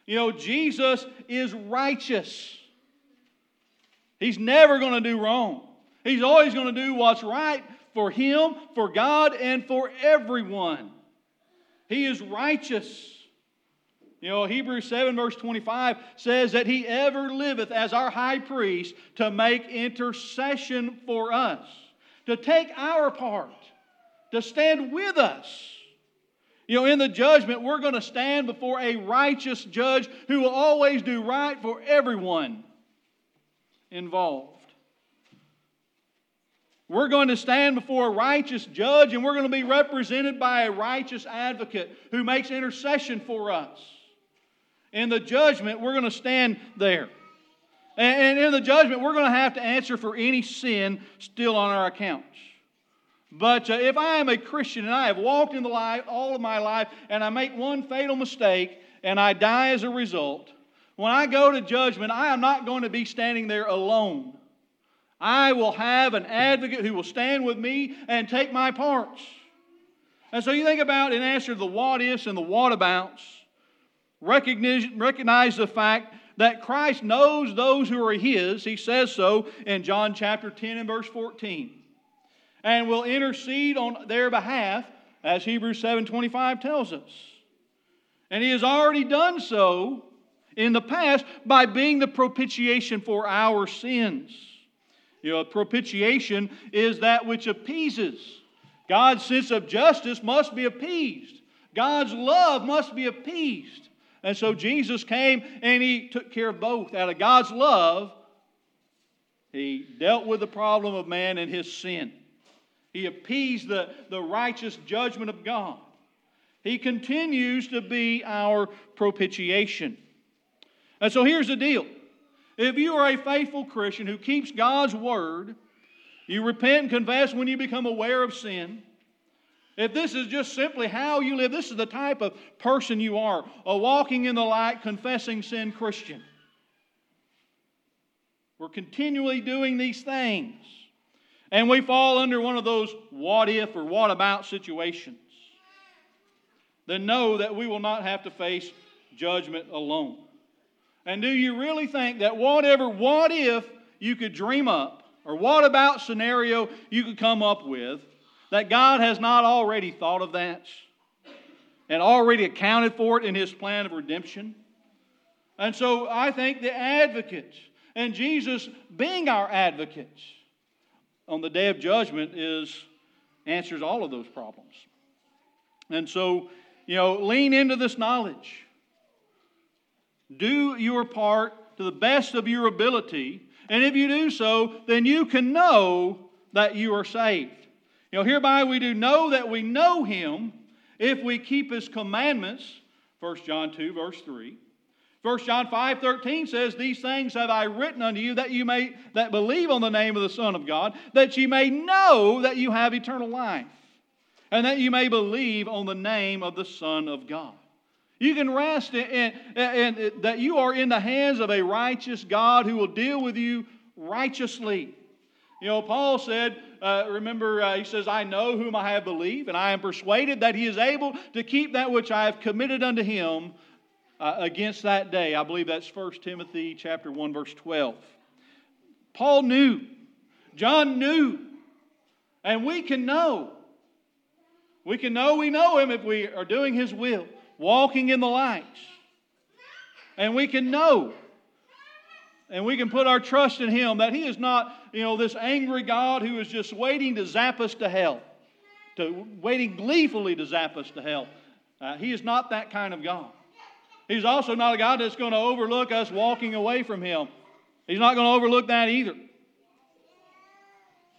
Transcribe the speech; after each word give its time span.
You 0.06 0.16
know, 0.16 0.32
Jesus 0.32 1.06
is 1.28 1.54
righteous. 1.54 2.58
He's 4.20 4.38
never 4.38 4.80
going 4.80 5.02
to 5.02 5.10
do 5.10 5.20
wrong. 5.20 5.68
He's 6.04 6.22
always 6.22 6.54
going 6.54 6.74
to 6.74 6.86
do 6.86 6.94
what's 6.94 7.24
right 7.24 7.64
for 7.94 8.12
him, 8.12 8.56
for 8.76 8.90
God, 8.90 9.34
and 9.36 9.66
for 9.66 9.92
everyone. 10.02 10.92
He 11.90 12.06
is 12.06 12.22
righteous. 12.22 13.16
You 14.22 14.30
know, 14.30 14.46
Hebrews 14.46 14.88
7, 14.88 15.16
verse 15.16 15.36
25 15.36 15.98
says 16.16 16.52
that 16.52 16.68
he 16.68 16.86
ever 16.88 17.34
liveth 17.34 17.72
as 17.72 17.94
our 17.94 18.12
high 18.12 18.40
priest 18.40 18.94
to 19.16 19.32
make 19.32 19.68
intercession 19.68 21.00
for 21.06 21.34
us, 21.34 21.66
to 22.28 22.38
take 22.38 22.70
our 22.78 23.10
part, 23.10 23.52
to 24.32 24.42
stand 24.42 24.92
with 24.92 25.18
us. 25.18 25.48
You 26.68 26.76
know, 26.76 26.86
in 26.86 27.00
the 27.00 27.10
judgment, 27.10 27.64
we're 27.64 27.80
going 27.80 27.96
to 27.96 28.02
stand 28.02 28.46
before 28.46 28.80
a 28.80 28.98
righteous 28.98 29.64
judge 29.64 30.08
who 30.28 30.42
will 30.42 30.50
always 30.50 31.02
do 31.02 31.24
right 31.24 31.60
for 31.60 31.82
everyone 31.82 32.64
involved. 33.90 34.59
We're 36.90 37.08
going 37.08 37.28
to 37.28 37.38
stand 37.38 37.76
before 37.76 38.08
a 38.08 38.10
righteous 38.10 38.66
judge 38.66 39.14
and 39.14 39.24
we're 39.24 39.34
going 39.34 39.44
to 39.44 39.50
be 39.50 39.64
represented 39.64 40.40
by 40.40 40.64
a 40.64 40.72
righteous 40.72 41.28
advocate 41.28 41.96
who 42.10 42.24
makes 42.24 42.50
intercession 42.50 43.20
for 43.20 43.52
us. 43.52 43.80
In 44.92 45.10
the 45.10 45.20
judgment, 45.20 45.82
we're 45.82 45.94
going 45.94 46.06
to 46.06 46.12
stand 46.12 46.60
there. 46.76 47.10
And 47.96 48.40
in 48.40 48.52
the 48.52 48.62
judgment, 48.62 49.02
we're 49.02 49.14
going 49.14 49.26
to 49.26 49.32
have 49.32 49.54
to 49.54 49.62
answer 49.62 49.98
for 49.98 50.16
any 50.16 50.42
sin 50.42 51.02
still 51.20 51.56
on 51.56 51.70
our 51.70 51.86
accounts. 51.86 52.26
But 53.32 53.70
uh, 53.70 53.74
if 53.74 53.96
I 53.96 54.16
am 54.16 54.30
a 54.30 54.38
Christian 54.38 54.86
and 54.86 54.94
I 54.94 55.08
have 55.08 55.18
walked 55.18 55.54
in 55.54 55.62
the 55.62 55.70
light 55.70 56.08
all 56.08 56.34
of 56.34 56.42
my 56.42 56.58
life 56.58 56.88
and 57.10 57.24
I 57.24 57.30
make 57.30 57.56
one 57.56 57.84
fatal 57.84 58.16
mistake 58.16 58.80
and 59.04 59.20
I 59.20 59.34
die 59.34 59.70
as 59.70 59.84
a 59.84 59.90
result, 59.90 60.50
when 60.96 61.12
I 61.12 61.28
go 61.28 61.52
to 61.52 61.62
judgment, 61.62 62.12
I 62.12 62.34
am 62.34 62.42
not 62.42 62.66
going 62.66 62.82
to 62.82 62.90
be 62.90 63.06
standing 63.06 63.48
there 63.48 63.66
alone. 63.66 64.39
I 65.20 65.54
will 65.54 65.74
have 65.74 66.14
an 66.14 66.26
advocate 66.26 66.86
who 66.86 66.94
will 66.94 67.04
stand 67.04 67.44
with 67.44 67.58
me 67.58 67.96
and 68.08 68.28
take 68.28 68.54
my 68.54 68.72
parts. 68.72 69.22
And 70.32 70.44
so 70.44 70.52
you 70.52 70.64
think 70.64 70.80
about 70.80 71.12
in 71.12 71.22
answer 71.22 71.54
to 71.54 71.60
the 71.60 71.66
what 71.66 72.02
ifs 72.02 72.28
and 72.28 72.38
the 72.38 72.42
what 72.42 72.72
abouts, 72.72 73.24
recognize, 74.22 74.86
recognize 74.96 75.58
the 75.58 75.68
fact 75.68 76.14
that 76.38 76.62
Christ 76.62 77.04
knows 77.04 77.54
those 77.54 77.90
who 77.90 78.06
are 78.06 78.14
His. 78.14 78.64
He 78.64 78.78
says 78.78 79.12
so 79.12 79.48
in 79.66 79.84
John 79.84 80.14
chapter 80.14 80.50
10 80.50 80.78
and 80.78 80.88
verse 80.88 81.08
14. 81.08 81.72
And 82.64 82.88
will 82.88 83.04
intercede 83.04 83.78
on 83.78 84.08
their 84.08 84.30
behalf, 84.30 84.86
as 85.24 85.44
Hebrews 85.44 85.82
7:25 85.82 86.62
tells 86.62 86.94
us. 86.94 87.10
And 88.32 88.44
He 88.44 88.52
has 88.52 88.64
already 88.64 89.04
done 89.04 89.40
so 89.40 90.06
in 90.56 90.72
the 90.72 90.82
past 90.82 91.26
by 91.46 91.66
being 91.66 92.00
the 92.00 92.08
propitiation 92.08 93.02
for 93.02 93.28
our 93.28 93.66
sins. 93.68 94.32
You 95.22 95.32
know, 95.32 95.44
propitiation 95.44 96.50
is 96.72 97.00
that 97.00 97.26
which 97.26 97.48
appeases. 97.48 98.20
God's 98.88 99.24
sense 99.24 99.52
of 99.52 99.68
justice 99.68 100.24
must 100.24 100.56
be 100.56 100.66
appeased. 100.66 101.42
God's 101.76 102.14
love 102.14 102.64
must 102.64 102.96
be 102.96 103.06
appeased. 103.06 103.90
And 104.24 104.36
so 104.36 104.54
Jesus 104.54 105.04
came 105.04 105.44
and 105.62 105.82
he 105.82 106.10
took 106.10 106.32
care 106.32 106.50
of 106.50 106.60
both. 106.60 106.94
Out 106.94 107.10
of 107.10 107.20
God's 107.20 107.52
love, 107.52 108.12
he 109.52 109.86
dealt 110.00 110.26
with 110.26 110.40
the 110.40 110.48
problem 110.48 110.96
of 110.96 111.08
man 111.08 111.38
and 111.38 111.50
his 111.50 111.72
sin. 111.72 112.12
He 112.94 113.06
appeased 113.06 113.68
the, 113.68 113.90
the 114.10 114.22
righteous 114.22 114.78
judgment 114.86 115.30
of 115.30 115.44
God. 115.44 115.78
He 116.64 116.78
continues 116.78 117.68
to 117.70 117.82
be 117.82 118.24
our 118.26 118.68
propitiation. 118.96 119.98
And 121.00 121.12
so 121.12 121.24
here's 121.24 121.48
the 121.48 121.56
deal 121.56 121.86
if 122.60 122.78
you 122.78 122.94
are 122.96 123.10
a 123.10 123.18
faithful 123.18 123.64
Christian 123.64 124.06
who 124.06 124.18
keeps 124.18 124.52
God's 124.52 124.94
word, 124.94 125.56
you 126.28 126.44
repent 126.44 126.82
and 126.82 126.90
confess 126.90 127.34
when 127.34 127.48
you 127.48 127.58
become 127.58 127.86
aware 127.86 128.22
of 128.22 128.34
sin. 128.34 128.84
If 129.78 129.94
this 129.94 130.14
is 130.14 130.28
just 130.28 130.54
simply 130.54 130.88
how 130.88 131.22
you 131.22 131.38
live, 131.38 131.54
this 131.54 131.72
is 131.72 131.78
the 131.78 131.86
type 131.86 132.22
of 132.22 132.34
person 132.60 133.00
you 133.00 133.18
are 133.18 133.46
a 133.66 133.78
walking 133.78 134.26
in 134.26 134.36
the 134.36 134.44
light, 134.44 134.82
confessing 134.82 135.42
sin 135.42 135.72
Christian. 135.72 136.22
We're 138.58 138.68
continually 138.68 139.40
doing 139.40 139.78
these 139.78 140.04
things. 140.04 140.56
And 141.52 141.70
we 141.70 141.80
fall 141.80 142.18
under 142.18 142.42
one 142.42 142.58
of 142.58 142.66
those 142.66 142.94
what 143.10 143.48
if 143.48 143.74
or 143.74 143.86
what 143.86 144.12
about 144.12 144.46
situations. 144.46 145.18
Then 146.88 147.06
know 147.06 147.38
that 147.38 147.56
we 147.56 147.68
will 147.68 147.80
not 147.80 148.04
have 148.04 148.24
to 148.24 148.32
face 148.32 148.70
judgment 149.16 149.68
alone. 149.72 150.18
And 151.10 151.24
do 151.24 151.28
you 151.28 151.60
really 151.60 151.88
think 151.88 152.20
that 152.20 152.38
whatever 152.38 152.88
what 152.88 153.32
if 153.32 153.66
you 153.98 154.16
could 154.16 154.32
dream 154.32 154.68
up, 154.68 155.02
or 155.26 155.36
what 155.36 155.66
about 155.66 156.02
scenario 156.02 156.70
you 156.92 157.04
could 157.04 157.18
come 157.18 157.42
up 157.42 157.66
with, 157.66 158.00
that 158.52 158.70
God 158.70 159.00
has 159.00 159.20
not 159.20 159.44
already 159.44 159.90
thought 159.90 160.22
of 160.22 160.34
that 160.34 160.68
and 161.90 162.00
already 162.00 162.46
accounted 162.46 162.94
for 162.94 163.18
it 163.18 163.26
in 163.26 163.34
His 163.34 163.52
plan 163.52 163.88
of 163.88 163.92
redemption? 163.92 164.54
And 165.58 165.76
so 165.76 166.08
I 166.08 166.32
think 166.32 166.62
the 166.62 166.72
advocate 166.72 167.56
and 167.96 168.14
Jesus 168.14 168.70
being 168.96 169.30
our 169.30 169.50
advocate 169.50 170.20
on 171.28 171.42
the 171.42 171.50
day 171.50 171.70
of 171.70 171.80
judgment 171.80 172.38
is 172.38 172.86
answers 173.48 173.82
all 173.82 174.04
of 174.04 174.12
those 174.12 174.28
problems. 174.28 174.76
And 175.90 176.08
so, 176.08 176.52
you 176.86 176.98
know, 176.98 177.16
lean 177.16 177.56
into 177.56 177.78
this 177.78 177.98
knowledge. 177.98 178.68
Do 180.36 180.76
your 180.78 181.06
part 181.06 181.54
to 181.80 181.84
the 181.84 181.92
best 181.92 182.36
of 182.36 182.48
your 182.48 182.68
ability. 182.68 183.42
And 183.70 183.84
if 183.84 183.96
you 183.96 184.08
do 184.08 184.30
so, 184.30 184.82
then 184.86 185.06
you 185.06 185.26
can 185.26 185.54
know 185.54 186.30
that 186.54 186.76
you 186.76 186.94
are 186.94 187.06
saved. 187.06 187.68
You 188.12 188.20
know, 188.20 188.26
hereby 188.26 188.66
we 188.66 188.80
do 188.80 188.94
know 188.94 189.30
that 189.30 189.48
we 189.48 189.62
know 189.62 190.04
him 190.04 190.52
if 191.00 191.24
we 191.24 191.40
keep 191.40 191.72
his 191.72 191.88
commandments. 191.88 192.82
1 193.22 193.38
John 193.46 193.72
2, 193.72 193.94
verse 193.94 194.20
3. 194.22 194.58
1 195.22 195.46
John 195.46 195.68
5, 195.68 196.00
13 196.00 196.48
says, 196.48 196.76
These 196.76 197.02
things 197.02 197.34
have 197.34 197.50
I 197.50 197.66
written 197.66 198.02
unto 198.02 198.20
you 198.20 198.36
that 198.36 198.52
you 198.52 198.66
may 198.66 198.96
that 199.14 199.32
believe 199.32 199.70
on 199.70 199.82
the 199.82 199.90
name 199.90 200.16
of 200.16 200.22
the 200.22 200.30
Son 200.30 200.56
of 200.56 200.66
God, 200.66 200.98
that 201.14 201.36
ye 201.38 201.46
may 201.46 201.70
know 201.70 202.42
that 202.42 202.58
you 202.58 202.72
have 202.72 202.94
eternal 202.94 203.28
life, 203.28 203.68
and 204.52 204.66
that 204.66 204.80
you 204.80 204.92
may 204.92 205.08
believe 205.08 205.68
on 205.68 205.86
the 205.86 205.96
name 205.96 206.42
of 206.42 206.56
the 206.56 206.66
Son 206.66 207.08
of 207.08 207.28
God. 207.28 207.54
You 208.20 208.36
can 208.36 208.54
rest 208.54 208.94
in, 208.94 209.34
in, 209.56 209.98
in, 209.98 210.22
that 210.22 210.40
you 210.40 210.58
are 210.58 210.74
in 210.74 210.90
the 210.90 211.00
hands 211.00 211.40
of 211.40 211.50
a 211.50 211.62
righteous 211.62 212.26
God 212.26 212.66
who 212.66 212.76
will 212.76 212.88
deal 212.88 213.22
with 213.22 213.38
you 213.38 213.66
righteously. 213.96 214.94
You 215.62 215.68
know, 215.70 215.82
Paul 215.82 216.20
said, 216.20 216.58
uh, 216.82 217.06
remember, 217.10 217.62
uh, 217.62 217.78
he 217.78 217.86
says, 217.86 218.10
I 218.10 218.26
know 218.26 218.58
whom 218.58 218.76
I 218.76 218.92
have 218.92 219.06
believed, 219.06 219.48
and 219.48 219.58
I 219.58 219.72
am 219.72 219.80
persuaded 219.80 220.42
that 220.42 220.54
he 220.54 220.66
is 220.66 220.78
able 220.78 221.14
to 221.34 221.44
keep 221.44 221.74
that 221.74 221.92
which 221.92 222.12
I 222.12 222.26
have 222.26 222.42
committed 222.42 222.84
unto 222.84 223.04
him 223.04 223.54
uh, 224.20 224.36
against 224.38 224.84
that 224.84 225.12
day. 225.12 225.34
I 225.34 225.44
believe 225.44 225.68
that's 225.68 225.94
1 225.94 226.12
Timothy 226.22 226.76
chapter 226.76 227.12
1, 227.12 227.34
verse 227.34 227.54
12. 227.54 227.96
Paul 229.14 229.44
knew. 229.44 229.82
John 230.56 231.00
knew. 231.00 231.40
And 232.44 232.66
we 232.66 232.82
can 232.82 233.06
know. 233.06 233.54
We 234.84 234.98
can 234.98 235.14
know 235.14 235.36
we 235.36 235.50
know 235.50 235.78
him 235.78 235.92
if 235.92 236.04
we 236.04 236.28
are 236.28 236.46
doing 236.46 236.74
his 236.74 236.94
will 236.94 237.28
walking 237.60 238.10
in 238.10 238.20
the 238.20 238.28
light. 238.28 238.66
And 240.18 240.34
we 240.34 240.48
can 240.48 240.72
know 240.72 241.14
and 242.50 242.66
we 242.66 242.78
can 242.78 242.90
put 242.90 243.06
our 243.06 243.20
trust 243.20 243.62
in 243.62 243.70
Him 243.70 244.00
that 244.00 244.14
He 244.14 244.28
is 244.28 244.40
not, 244.40 244.74
you 244.92 245.02
know, 245.02 245.18
this 245.18 245.36
angry 245.36 245.84
God 245.84 246.24
who 246.24 246.40
is 246.40 246.48
just 246.48 246.74
waiting 246.74 247.16
to 247.16 247.26
zap 247.26 247.60
us 247.60 247.76
to 247.76 247.88
hell, 247.88 248.22
to 248.96 249.28
waiting 249.42 249.76
gleefully 249.76 250.36
to 250.36 250.46
zap 250.46 250.76
us 250.76 250.90
to 250.92 251.02
hell. 251.02 251.28
Uh, 251.80 251.96
he 251.96 252.12
is 252.12 252.24
not 252.24 252.50
that 252.50 252.72
kind 252.72 252.94
of 252.94 253.04
God. 253.04 253.28
He's 254.08 254.26
also 254.26 254.56
not 254.56 254.74
a 254.74 254.78
God 254.78 255.00
that's 255.00 255.16
going 255.16 255.32
to 255.32 255.38
overlook 255.38 255.92
us 255.92 256.12
walking 256.12 256.56
away 256.56 256.84
from 256.84 257.02
Him. 257.02 257.28
He's 257.88 258.00
not 258.00 258.16
going 258.16 258.26
to 258.26 258.32
overlook 258.32 258.68
that 258.68 258.90
either. 258.90 259.14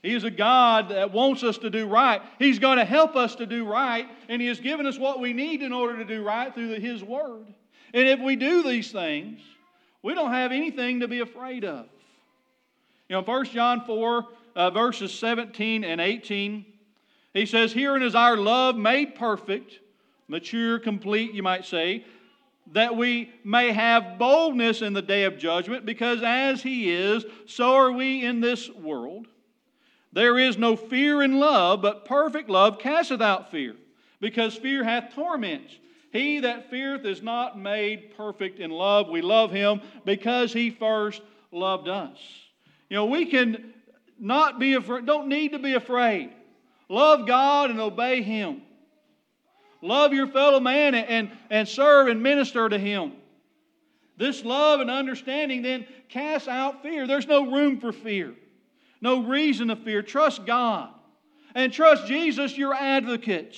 He 0.02 0.14
is 0.14 0.24
a 0.24 0.30
God 0.30 0.88
that 0.90 1.12
wants 1.12 1.42
us 1.42 1.58
to 1.58 1.68
do 1.68 1.86
right. 1.86 2.22
He's 2.38 2.58
going 2.58 2.78
to 2.78 2.84
help 2.84 3.16
us 3.16 3.34
to 3.36 3.46
do 3.46 3.66
right, 3.66 4.06
and 4.28 4.40
He 4.40 4.48
has 4.48 4.58
given 4.58 4.86
us 4.86 4.98
what 4.98 5.20
we 5.20 5.32
need 5.32 5.62
in 5.62 5.72
order 5.72 5.98
to 5.98 6.04
do 6.04 6.22
right 6.22 6.54
through 6.54 6.80
His 6.80 7.04
Word. 7.04 7.46
And 7.92 8.08
if 8.08 8.20
we 8.20 8.36
do 8.36 8.62
these 8.62 8.90
things, 8.92 9.40
we 10.02 10.14
don't 10.14 10.32
have 10.32 10.52
anything 10.52 11.00
to 11.00 11.08
be 11.08 11.20
afraid 11.20 11.64
of. 11.64 11.86
You 13.08 13.16
know, 13.16 13.22
1 13.22 13.46
John 13.46 13.84
4, 13.84 14.26
uh, 14.56 14.70
verses 14.70 15.12
17 15.12 15.84
and 15.84 16.00
18, 16.00 16.64
he 17.34 17.46
says, 17.46 17.72
Herein 17.72 18.02
is 18.02 18.14
our 18.14 18.36
love 18.36 18.76
made 18.76 19.14
perfect, 19.14 19.80
mature, 20.28 20.78
complete, 20.78 21.34
you 21.34 21.42
might 21.42 21.66
say, 21.66 22.04
that 22.72 22.96
we 22.96 23.32
may 23.44 23.72
have 23.72 24.18
boldness 24.18 24.80
in 24.80 24.92
the 24.92 25.02
day 25.02 25.24
of 25.24 25.38
judgment, 25.38 25.84
because 25.84 26.22
as 26.22 26.62
He 26.62 26.90
is, 26.90 27.24
so 27.46 27.74
are 27.74 27.92
we 27.92 28.24
in 28.24 28.40
this 28.40 28.70
world. 28.70 29.26
There 30.12 30.38
is 30.38 30.58
no 30.58 30.76
fear 30.76 31.22
in 31.22 31.38
love, 31.38 31.82
but 31.82 32.04
perfect 32.04 32.50
love 32.50 32.78
casteth 32.78 33.20
out 33.20 33.50
fear, 33.50 33.76
because 34.20 34.56
fear 34.56 34.82
hath 34.82 35.14
torments. 35.14 35.72
He 36.12 36.40
that 36.40 36.70
feareth 36.70 37.04
is 37.04 37.22
not 37.22 37.58
made 37.58 38.16
perfect 38.16 38.58
in 38.58 38.70
love. 38.70 39.08
We 39.08 39.22
love 39.22 39.52
him 39.52 39.80
because 40.04 40.52
he 40.52 40.70
first 40.70 41.22
loved 41.52 41.88
us. 41.88 42.18
You 42.88 42.96
know, 42.96 43.06
we 43.06 43.26
can 43.26 43.72
not 44.18 44.58
be 44.58 44.74
afraid, 44.74 45.06
don't 45.06 45.28
need 45.28 45.52
to 45.52 45.60
be 45.60 45.74
afraid. 45.74 46.32
Love 46.88 47.28
God 47.28 47.70
and 47.70 47.80
obey 47.80 48.22
him. 48.22 48.62
Love 49.80 50.12
your 50.12 50.26
fellow 50.26 50.58
man 50.58 50.94
and, 50.96 51.30
and, 51.48 51.68
serve 51.68 52.08
and 52.08 52.20
minister 52.20 52.68
to 52.68 52.78
him. 52.78 53.12
This 54.16 54.44
love 54.44 54.80
and 54.80 54.90
understanding 54.90 55.62
then 55.62 55.86
casts 56.08 56.48
out 56.48 56.82
fear. 56.82 57.06
There's 57.06 57.28
no 57.28 57.50
room 57.52 57.80
for 57.80 57.92
fear 57.92 58.34
no 59.00 59.22
reason 59.24 59.68
to 59.68 59.76
fear. 59.76 60.02
Trust 60.02 60.44
God 60.46 60.90
and 61.54 61.72
trust 61.72 62.06
Jesus, 62.06 62.56
your 62.56 62.74
advocate. 62.74 63.56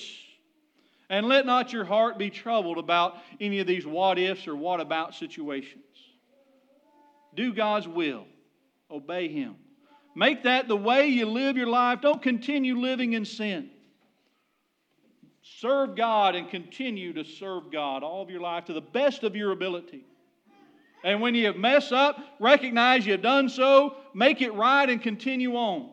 And 1.09 1.27
let 1.27 1.45
not 1.45 1.73
your 1.73 1.85
heart 1.85 2.17
be 2.17 2.29
troubled 2.29 2.77
about 2.77 3.17
any 3.39 3.59
of 3.59 3.67
these 3.67 3.85
what 3.85 4.17
ifs 4.17 4.47
or 4.47 4.55
what 4.55 4.79
about 4.79 5.13
situations. 5.13 5.83
Do 7.35 7.53
God's 7.53 7.87
will, 7.87 8.25
obey 8.89 9.27
Him. 9.27 9.55
Make 10.15 10.43
that 10.43 10.67
the 10.67 10.77
way 10.77 11.07
you 11.07 11.25
live 11.25 11.57
your 11.57 11.67
life. 11.67 12.01
Don't 12.01 12.21
continue 12.21 12.77
living 12.79 13.13
in 13.13 13.25
sin. 13.25 13.69
Serve 15.41 15.95
God 15.95 16.35
and 16.35 16.49
continue 16.49 17.13
to 17.13 17.25
serve 17.25 17.71
God 17.71 18.01
all 18.01 18.21
of 18.21 18.29
your 18.29 18.39
life 18.39 18.65
to 18.65 18.73
the 18.73 18.81
best 18.81 19.23
of 19.23 19.35
your 19.35 19.51
ability. 19.51 20.05
And 21.03 21.19
when 21.19 21.35
you 21.35 21.53
mess 21.53 21.91
up, 21.91 22.17
recognize 22.39 23.05
you've 23.05 23.21
done 23.21 23.49
so, 23.49 23.97
make 24.13 24.41
it 24.41 24.53
right, 24.53 24.89
and 24.89 25.01
continue 25.01 25.55
on. 25.55 25.89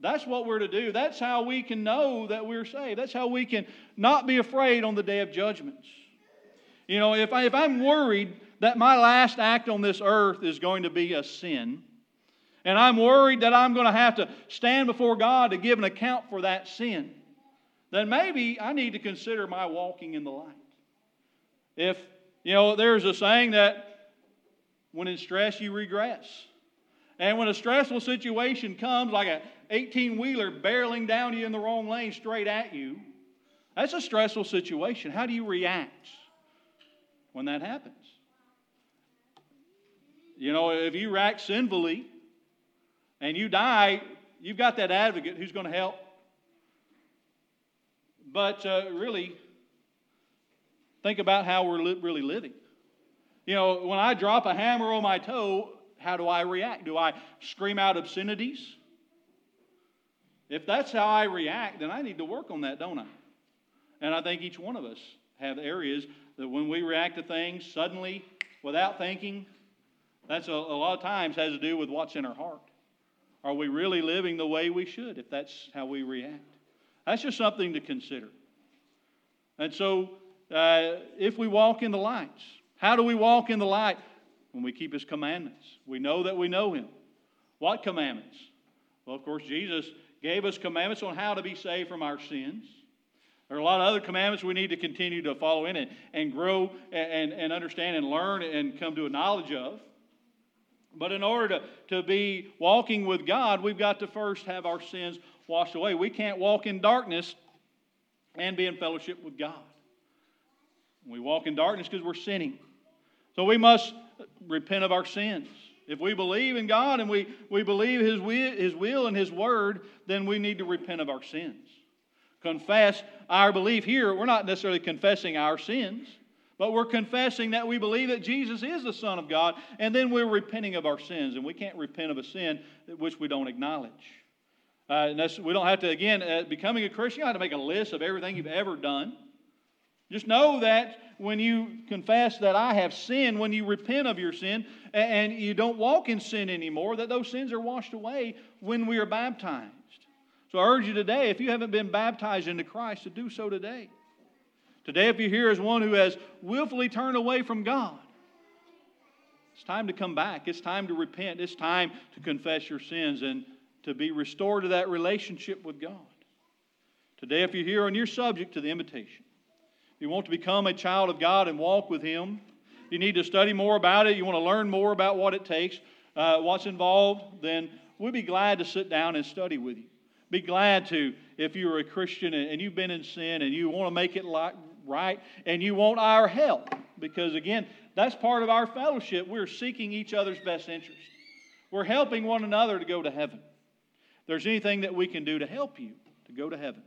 That's 0.00 0.26
what 0.26 0.46
we're 0.46 0.60
to 0.60 0.68
do. 0.68 0.92
That's 0.92 1.18
how 1.18 1.42
we 1.42 1.62
can 1.62 1.82
know 1.82 2.26
that 2.28 2.46
we're 2.46 2.66
saved. 2.66 2.98
That's 2.98 3.12
how 3.12 3.26
we 3.26 3.46
can 3.46 3.66
not 3.96 4.26
be 4.26 4.36
afraid 4.36 4.84
on 4.84 4.94
the 4.94 5.02
day 5.02 5.20
of 5.20 5.32
judgments. 5.32 5.88
You 6.86 6.98
know, 6.98 7.14
if, 7.14 7.32
I, 7.32 7.46
if 7.46 7.54
I'm 7.54 7.82
worried 7.82 8.38
that 8.60 8.76
my 8.76 8.96
last 8.96 9.38
act 9.38 9.68
on 9.68 9.80
this 9.80 10.00
earth 10.04 10.44
is 10.44 10.58
going 10.58 10.82
to 10.82 10.90
be 10.90 11.14
a 11.14 11.24
sin, 11.24 11.82
and 12.64 12.78
I'm 12.78 12.96
worried 12.96 13.40
that 13.40 13.54
I'm 13.54 13.74
going 13.74 13.86
to 13.86 13.92
have 13.92 14.16
to 14.16 14.28
stand 14.48 14.86
before 14.86 15.16
God 15.16 15.50
to 15.50 15.56
give 15.56 15.78
an 15.78 15.84
account 15.84 16.26
for 16.28 16.42
that 16.42 16.68
sin, 16.68 17.10
then 17.90 18.08
maybe 18.08 18.60
I 18.60 18.72
need 18.72 18.92
to 18.92 18.98
consider 18.98 19.46
my 19.46 19.66
walking 19.66 20.14
in 20.14 20.24
the 20.24 20.30
light. 20.30 20.54
If 21.76 21.96
you 22.44 22.52
know, 22.52 22.76
there's 22.76 23.04
a 23.04 23.14
saying 23.14 23.52
that 23.52 24.12
when 24.92 25.08
in 25.08 25.16
stress, 25.18 25.60
you 25.60 25.72
regress. 25.72 26.24
And 27.18 27.38
when 27.38 27.48
a 27.48 27.54
stressful 27.54 28.00
situation 28.00 28.76
comes, 28.76 29.12
like 29.12 29.28
an 29.28 29.40
18 29.70 30.18
wheeler 30.18 30.50
barreling 30.50 31.08
down 31.08 31.36
you 31.36 31.46
in 31.46 31.52
the 31.52 31.58
wrong 31.58 31.88
lane 31.88 32.12
straight 32.12 32.46
at 32.46 32.74
you, 32.74 33.00
that's 33.74 33.92
a 33.92 34.00
stressful 34.00 34.44
situation. 34.44 35.10
How 35.10 35.26
do 35.26 35.32
you 35.32 35.46
react 35.46 36.06
when 37.32 37.46
that 37.46 37.62
happens? 37.62 37.96
You 40.36 40.52
know, 40.52 40.70
if 40.70 40.94
you 40.94 41.10
react 41.10 41.40
sinfully 41.40 42.06
and 43.20 43.36
you 43.36 43.48
die, 43.48 44.02
you've 44.40 44.58
got 44.58 44.76
that 44.76 44.90
advocate 44.90 45.36
who's 45.36 45.52
going 45.52 45.66
to 45.66 45.72
help. 45.72 45.96
But 48.32 48.66
uh, 48.66 48.90
really, 48.92 49.36
Think 51.04 51.20
about 51.20 51.44
how 51.44 51.64
we're 51.64 51.78
li- 51.78 52.00
really 52.02 52.22
living. 52.22 52.54
You 53.46 53.54
know, 53.54 53.86
when 53.86 53.98
I 53.98 54.14
drop 54.14 54.46
a 54.46 54.54
hammer 54.54 54.90
on 54.92 55.02
my 55.02 55.18
toe, 55.18 55.68
how 55.98 56.16
do 56.16 56.26
I 56.26 56.40
react? 56.40 56.86
Do 56.86 56.96
I 56.96 57.12
scream 57.40 57.78
out 57.78 57.98
obscenities? 57.98 58.58
If 60.48 60.64
that's 60.64 60.90
how 60.90 61.06
I 61.06 61.24
react, 61.24 61.78
then 61.78 61.90
I 61.90 62.00
need 62.00 62.18
to 62.18 62.24
work 62.24 62.50
on 62.50 62.62
that, 62.62 62.78
don't 62.78 62.98
I? 62.98 63.06
And 64.00 64.14
I 64.14 64.22
think 64.22 64.40
each 64.40 64.58
one 64.58 64.76
of 64.76 64.84
us 64.86 64.98
have 65.38 65.58
areas 65.58 66.06
that 66.38 66.48
when 66.48 66.70
we 66.70 66.80
react 66.80 67.16
to 67.16 67.22
things 67.22 67.70
suddenly, 67.70 68.24
without 68.62 68.96
thinking, 68.96 69.44
that's 70.26 70.48
a, 70.48 70.52
a 70.52 70.54
lot 70.54 70.96
of 70.96 71.02
times 71.02 71.36
has 71.36 71.52
to 71.52 71.58
do 71.58 71.76
with 71.76 71.90
what's 71.90 72.16
in 72.16 72.24
our 72.24 72.34
heart. 72.34 72.62
Are 73.42 73.52
we 73.52 73.68
really 73.68 74.00
living 74.00 74.38
the 74.38 74.46
way 74.46 74.70
we 74.70 74.86
should 74.86 75.18
if 75.18 75.28
that's 75.28 75.68
how 75.74 75.84
we 75.84 76.02
react? 76.02 76.48
That's 77.06 77.20
just 77.20 77.36
something 77.36 77.74
to 77.74 77.80
consider. 77.80 78.28
And 79.58 79.72
so, 79.72 80.10
uh, 80.54 81.00
if 81.18 81.36
we 81.36 81.48
walk 81.48 81.82
in 81.82 81.90
the 81.90 81.98
lights, 81.98 82.42
how 82.76 82.96
do 82.96 83.02
we 83.02 83.14
walk 83.14 83.50
in 83.50 83.58
the 83.58 83.66
light? 83.66 83.98
When 84.52 84.62
we 84.62 84.70
keep 84.70 84.92
His 84.92 85.04
commandments. 85.04 85.66
We 85.84 85.98
know 85.98 86.22
that 86.22 86.36
we 86.36 86.46
know 86.46 86.74
Him. 86.74 86.86
What 87.58 87.82
commandments? 87.82 88.36
Well, 89.04 89.16
of 89.16 89.24
course, 89.24 89.42
Jesus 89.42 89.86
gave 90.22 90.44
us 90.44 90.58
commandments 90.58 91.02
on 91.02 91.16
how 91.16 91.34
to 91.34 91.42
be 91.42 91.54
saved 91.54 91.88
from 91.88 92.02
our 92.02 92.20
sins. 92.20 92.64
There 93.48 93.56
are 93.56 93.60
a 93.60 93.64
lot 93.64 93.80
of 93.80 93.88
other 93.88 94.00
commandments 94.00 94.44
we 94.44 94.54
need 94.54 94.68
to 94.68 94.76
continue 94.76 95.22
to 95.22 95.34
follow 95.34 95.66
in 95.66 95.76
and, 95.76 95.90
and 96.12 96.32
grow 96.32 96.70
and, 96.92 97.32
and 97.32 97.52
understand 97.52 97.96
and 97.96 98.08
learn 98.08 98.42
and 98.42 98.78
come 98.78 98.94
to 98.94 99.06
a 99.06 99.10
knowledge 99.10 99.52
of. 99.52 99.80
But 100.96 101.12
in 101.12 101.22
order 101.22 101.58
to, 101.58 101.62
to 101.88 102.02
be 102.02 102.54
walking 102.58 103.06
with 103.06 103.26
God, 103.26 103.62
we've 103.62 103.76
got 103.76 103.98
to 104.00 104.06
first 104.06 104.46
have 104.46 104.64
our 104.64 104.80
sins 104.80 105.18
washed 105.46 105.74
away. 105.74 105.94
We 105.94 106.10
can't 106.10 106.38
walk 106.38 106.66
in 106.66 106.80
darkness 106.80 107.34
and 108.36 108.56
be 108.56 108.66
in 108.66 108.76
fellowship 108.76 109.22
with 109.22 109.36
God. 109.36 109.60
We 111.06 111.20
walk 111.20 111.46
in 111.46 111.54
darkness 111.54 111.88
because 111.88 112.04
we're 112.04 112.14
sinning. 112.14 112.58
So 113.36 113.44
we 113.44 113.56
must 113.56 113.94
repent 114.46 114.84
of 114.84 114.92
our 114.92 115.04
sins. 115.04 115.48
If 115.86 116.00
we 116.00 116.14
believe 116.14 116.56
in 116.56 116.66
God 116.66 117.00
and 117.00 117.10
we, 117.10 117.28
we 117.50 117.62
believe 117.62 118.00
His 118.00 118.20
will, 118.20 118.52
His 118.52 118.74
will 118.74 119.06
and 119.06 119.16
His 119.16 119.30
Word, 119.30 119.82
then 120.06 120.24
we 120.24 120.38
need 120.38 120.58
to 120.58 120.64
repent 120.64 121.00
of 121.00 121.10
our 121.10 121.22
sins. 121.22 121.68
Confess 122.40 123.02
our 123.28 123.52
belief 123.52 123.84
here. 123.84 124.14
We're 124.14 124.26
not 124.26 124.46
necessarily 124.46 124.80
confessing 124.80 125.36
our 125.36 125.58
sins, 125.58 126.08
but 126.58 126.72
we're 126.72 126.86
confessing 126.86 127.50
that 127.50 127.66
we 127.66 127.78
believe 127.78 128.08
that 128.08 128.22
Jesus 128.22 128.62
is 128.62 128.84
the 128.84 128.92
Son 128.92 129.18
of 129.18 129.28
God, 129.28 129.54
and 129.78 129.94
then 129.94 130.10
we're 130.10 130.28
repenting 130.28 130.74
of 130.74 130.86
our 130.86 130.98
sins. 130.98 131.36
And 131.36 131.44
we 131.44 131.54
can't 131.54 131.76
repent 131.76 132.10
of 132.10 132.18
a 132.18 132.24
sin 132.24 132.60
which 132.98 133.18
we 133.18 133.28
don't 133.28 133.48
acknowledge. 133.48 133.92
Uh, 134.88 135.14
we 135.42 135.52
don't 135.54 135.66
have 135.66 135.80
to, 135.80 135.88
again, 135.88 136.22
uh, 136.22 136.42
becoming 136.48 136.84
a 136.84 136.90
Christian, 136.90 137.20
you 137.20 137.24
don't 137.24 137.34
have 137.34 137.36
to 137.36 137.40
make 137.40 137.52
a 137.52 137.56
list 137.56 137.94
of 137.94 138.02
everything 138.02 138.36
you've 138.36 138.46
ever 138.46 138.76
done. 138.76 139.16
Just 140.10 140.26
know 140.26 140.60
that 140.60 140.98
when 141.18 141.38
you 141.38 141.78
confess 141.88 142.38
that 142.38 142.56
I 142.56 142.74
have 142.74 142.92
sinned, 142.92 143.38
when 143.38 143.52
you 143.52 143.64
repent 143.64 144.06
of 144.06 144.18
your 144.18 144.32
sin, 144.32 144.66
and 144.92 145.32
you 145.32 145.54
don't 145.54 145.78
walk 145.78 146.08
in 146.08 146.20
sin 146.20 146.50
anymore, 146.50 146.96
that 146.96 147.08
those 147.08 147.30
sins 147.30 147.52
are 147.52 147.60
washed 147.60 147.92
away 147.92 148.36
when 148.60 148.86
we 148.86 148.98
are 148.98 149.06
baptized. 149.06 149.70
So 150.52 150.58
I 150.58 150.66
urge 150.66 150.86
you 150.86 150.92
today, 150.92 151.30
if 151.30 151.40
you 151.40 151.50
haven't 151.50 151.70
been 151.70 151.90
baptized 151.90 152.48
into 152.48 152.64
Christ, 152.64 153.04
to 153.04 153.10
do 153.10 153.28
so 153.28 153.48
today. 153.48 153.88
Today, 154.84 155.08
if 155.08 155.18
you're 155.18 155.30
here 155.30 155.50
as 155.50 155.58
one 155.58 155.82
who 155.82 155.94
has 155.94 156.16
willfully 156.42 156.88
turned 156.88 157.16
away 157.16 157.42
from 157.42 157.64
God, 157.64 157.98
it's 159.54 159.64
time 159.64 159.86
to 159.86 159.92
come 159.92 160.14
back. 160.14 160.46
It's 160.46 160.60
time 160.60 160.88
to 160.88 160.94
repent. 160.94 161.40
It's 161.40 161.54
time 161.54 161.92
to 162.14 162.20
confess 162.20 162.68
your 162.68 162.80
sins 162.80 163.22
and 163.22 163.44
to 163.84 163.94
be 163.94 164.10
restored 164.10 164.64
to 164.64 164.68
that 164.70 164.88
relationship 164.88 165.64
with 165.64 165.80
God. 165.80 165.92
Today, 167.18 167.42
if 167.42 167.54
you're 167.54 167.64
here 167.64 167.86
and 167.86 167.96
you're 167.96 168.06
subject 168.06 168.54
to 168.54 168.60
the 168.60 168.68
invitation, 168.68 169.24
you 170.04 170.10
want 170.10 170.26
to 170.26 170.30
become 170.30 170.66
a 170.66 170.74
child 170.74 171.08
of 171.08 171.18
God 171.18 171.48
and 171.48 171.58
walk 171.58 171.88
with 171.88 172.02
Him, 172.02 172.38
you 172.90 172.98
need 172.98 173.14
to 173.14 173.24
study 173.24 173.54
more 173.54 173.74
about 173.74 174.06
it, 174.06 174.18
you 174.18 174.26
want 174.26 174.36
to 174.36 174.40
learn 174.40 174.68
more 174.68 174.92
about 174.92 175.16
what 175.16 175.32
it 175.32 175.46
takes, 175.46 175.80
uh, 176.14 176.36
what's 176.40 176.66
involved, 176.66 177.40
then 177.40 177.70
we'd 177.98 178.12
be 178.12 178.20
glad 178.20 178.58
to 178.58 178.66
sit 178.66 178.90
down 178.90 179.16
and 179.16 179.24
study 179.24 179.56
with 179.56 179.78
you. 179.78 179.84
Be 180.30 180.42
glad 180.42 180.84
to, 180.88 181.14
if 181.38 181.56
you're 181.56 181.78
a 181.78 181.84
Christian 181.84 182.34
and 182.34 182.60
you've 182.60 182.74
been 182.74 182.90
in 182.90 183.02
sin 183.02 183.40
and 183.40 183.54
you 183.54 183.70
want 183.70 183.86
to 183.86 183.94
make 183.94 184.14
it 184.14 184.26
right 184.86 185.20
and 185.46 185.62
you 185.62 185.74
want 185.74 185.98
our 185.98 186.28
help. 186.28 186.74
Because 186.98 187.34
again, 187.34 187.66
that's 187.94 188.14
part 188.14 188.42
of 188.42 188.50
our 188.50 188.66
fellowship. 188.66 189.26
We're 189.26 189.46
seeking 189.46 189.90
each 189.90 190.12
other's 190.12 190.38
best 190.44 190.68
interest. 190.68 191.00
We're 191.70 191.84
helping 191.84 192.24
one 192.24 192.44
another 192.44 192.78
to 192.78 192.84
go 192.84 193.00
to 193.00 193.10
heaven. 193.10 193.38
If 193.38 194.26
there's 194.26 194.46
anything 194.46 194.82
that 194.82 194.94
we 194.94 195.06
can 195.06 195.24
do 195.24 195.38
to 195.38 195.46
help 195.46 195.80
you 195.80 195.92
to 196.26 196.32
go 196.32 196.50
to 196.50 196.58
heaven, 196.58 196.82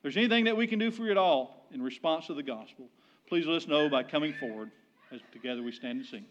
there's 0.00 0.16
anything 0.16 0.46
that 0.46 0.56
we 0.56 0.66
can 0.66 0.78
do 0.78 0.90
for 0.90 1.04
you 1.04 1.10
at 1.10 1.18
all 1.18 1.55
in 1.72 1.82
response 1.82 2.26
to 2.26 2.34
the 2.34 2.42
gospel, 2.42 2.88
please 3.28 3.46
let 3.46 3.56
us 3.56 3.68
know 3.68 3.88
by 3.88 4.02
coming 4.02 4.34
forward 4.34 4.70
as 5.12 5.20
together 5.32 5.62
we 5.62 5.72
stand 5.72 5.98
and 5.98 6.06
sing. 6.06 6.24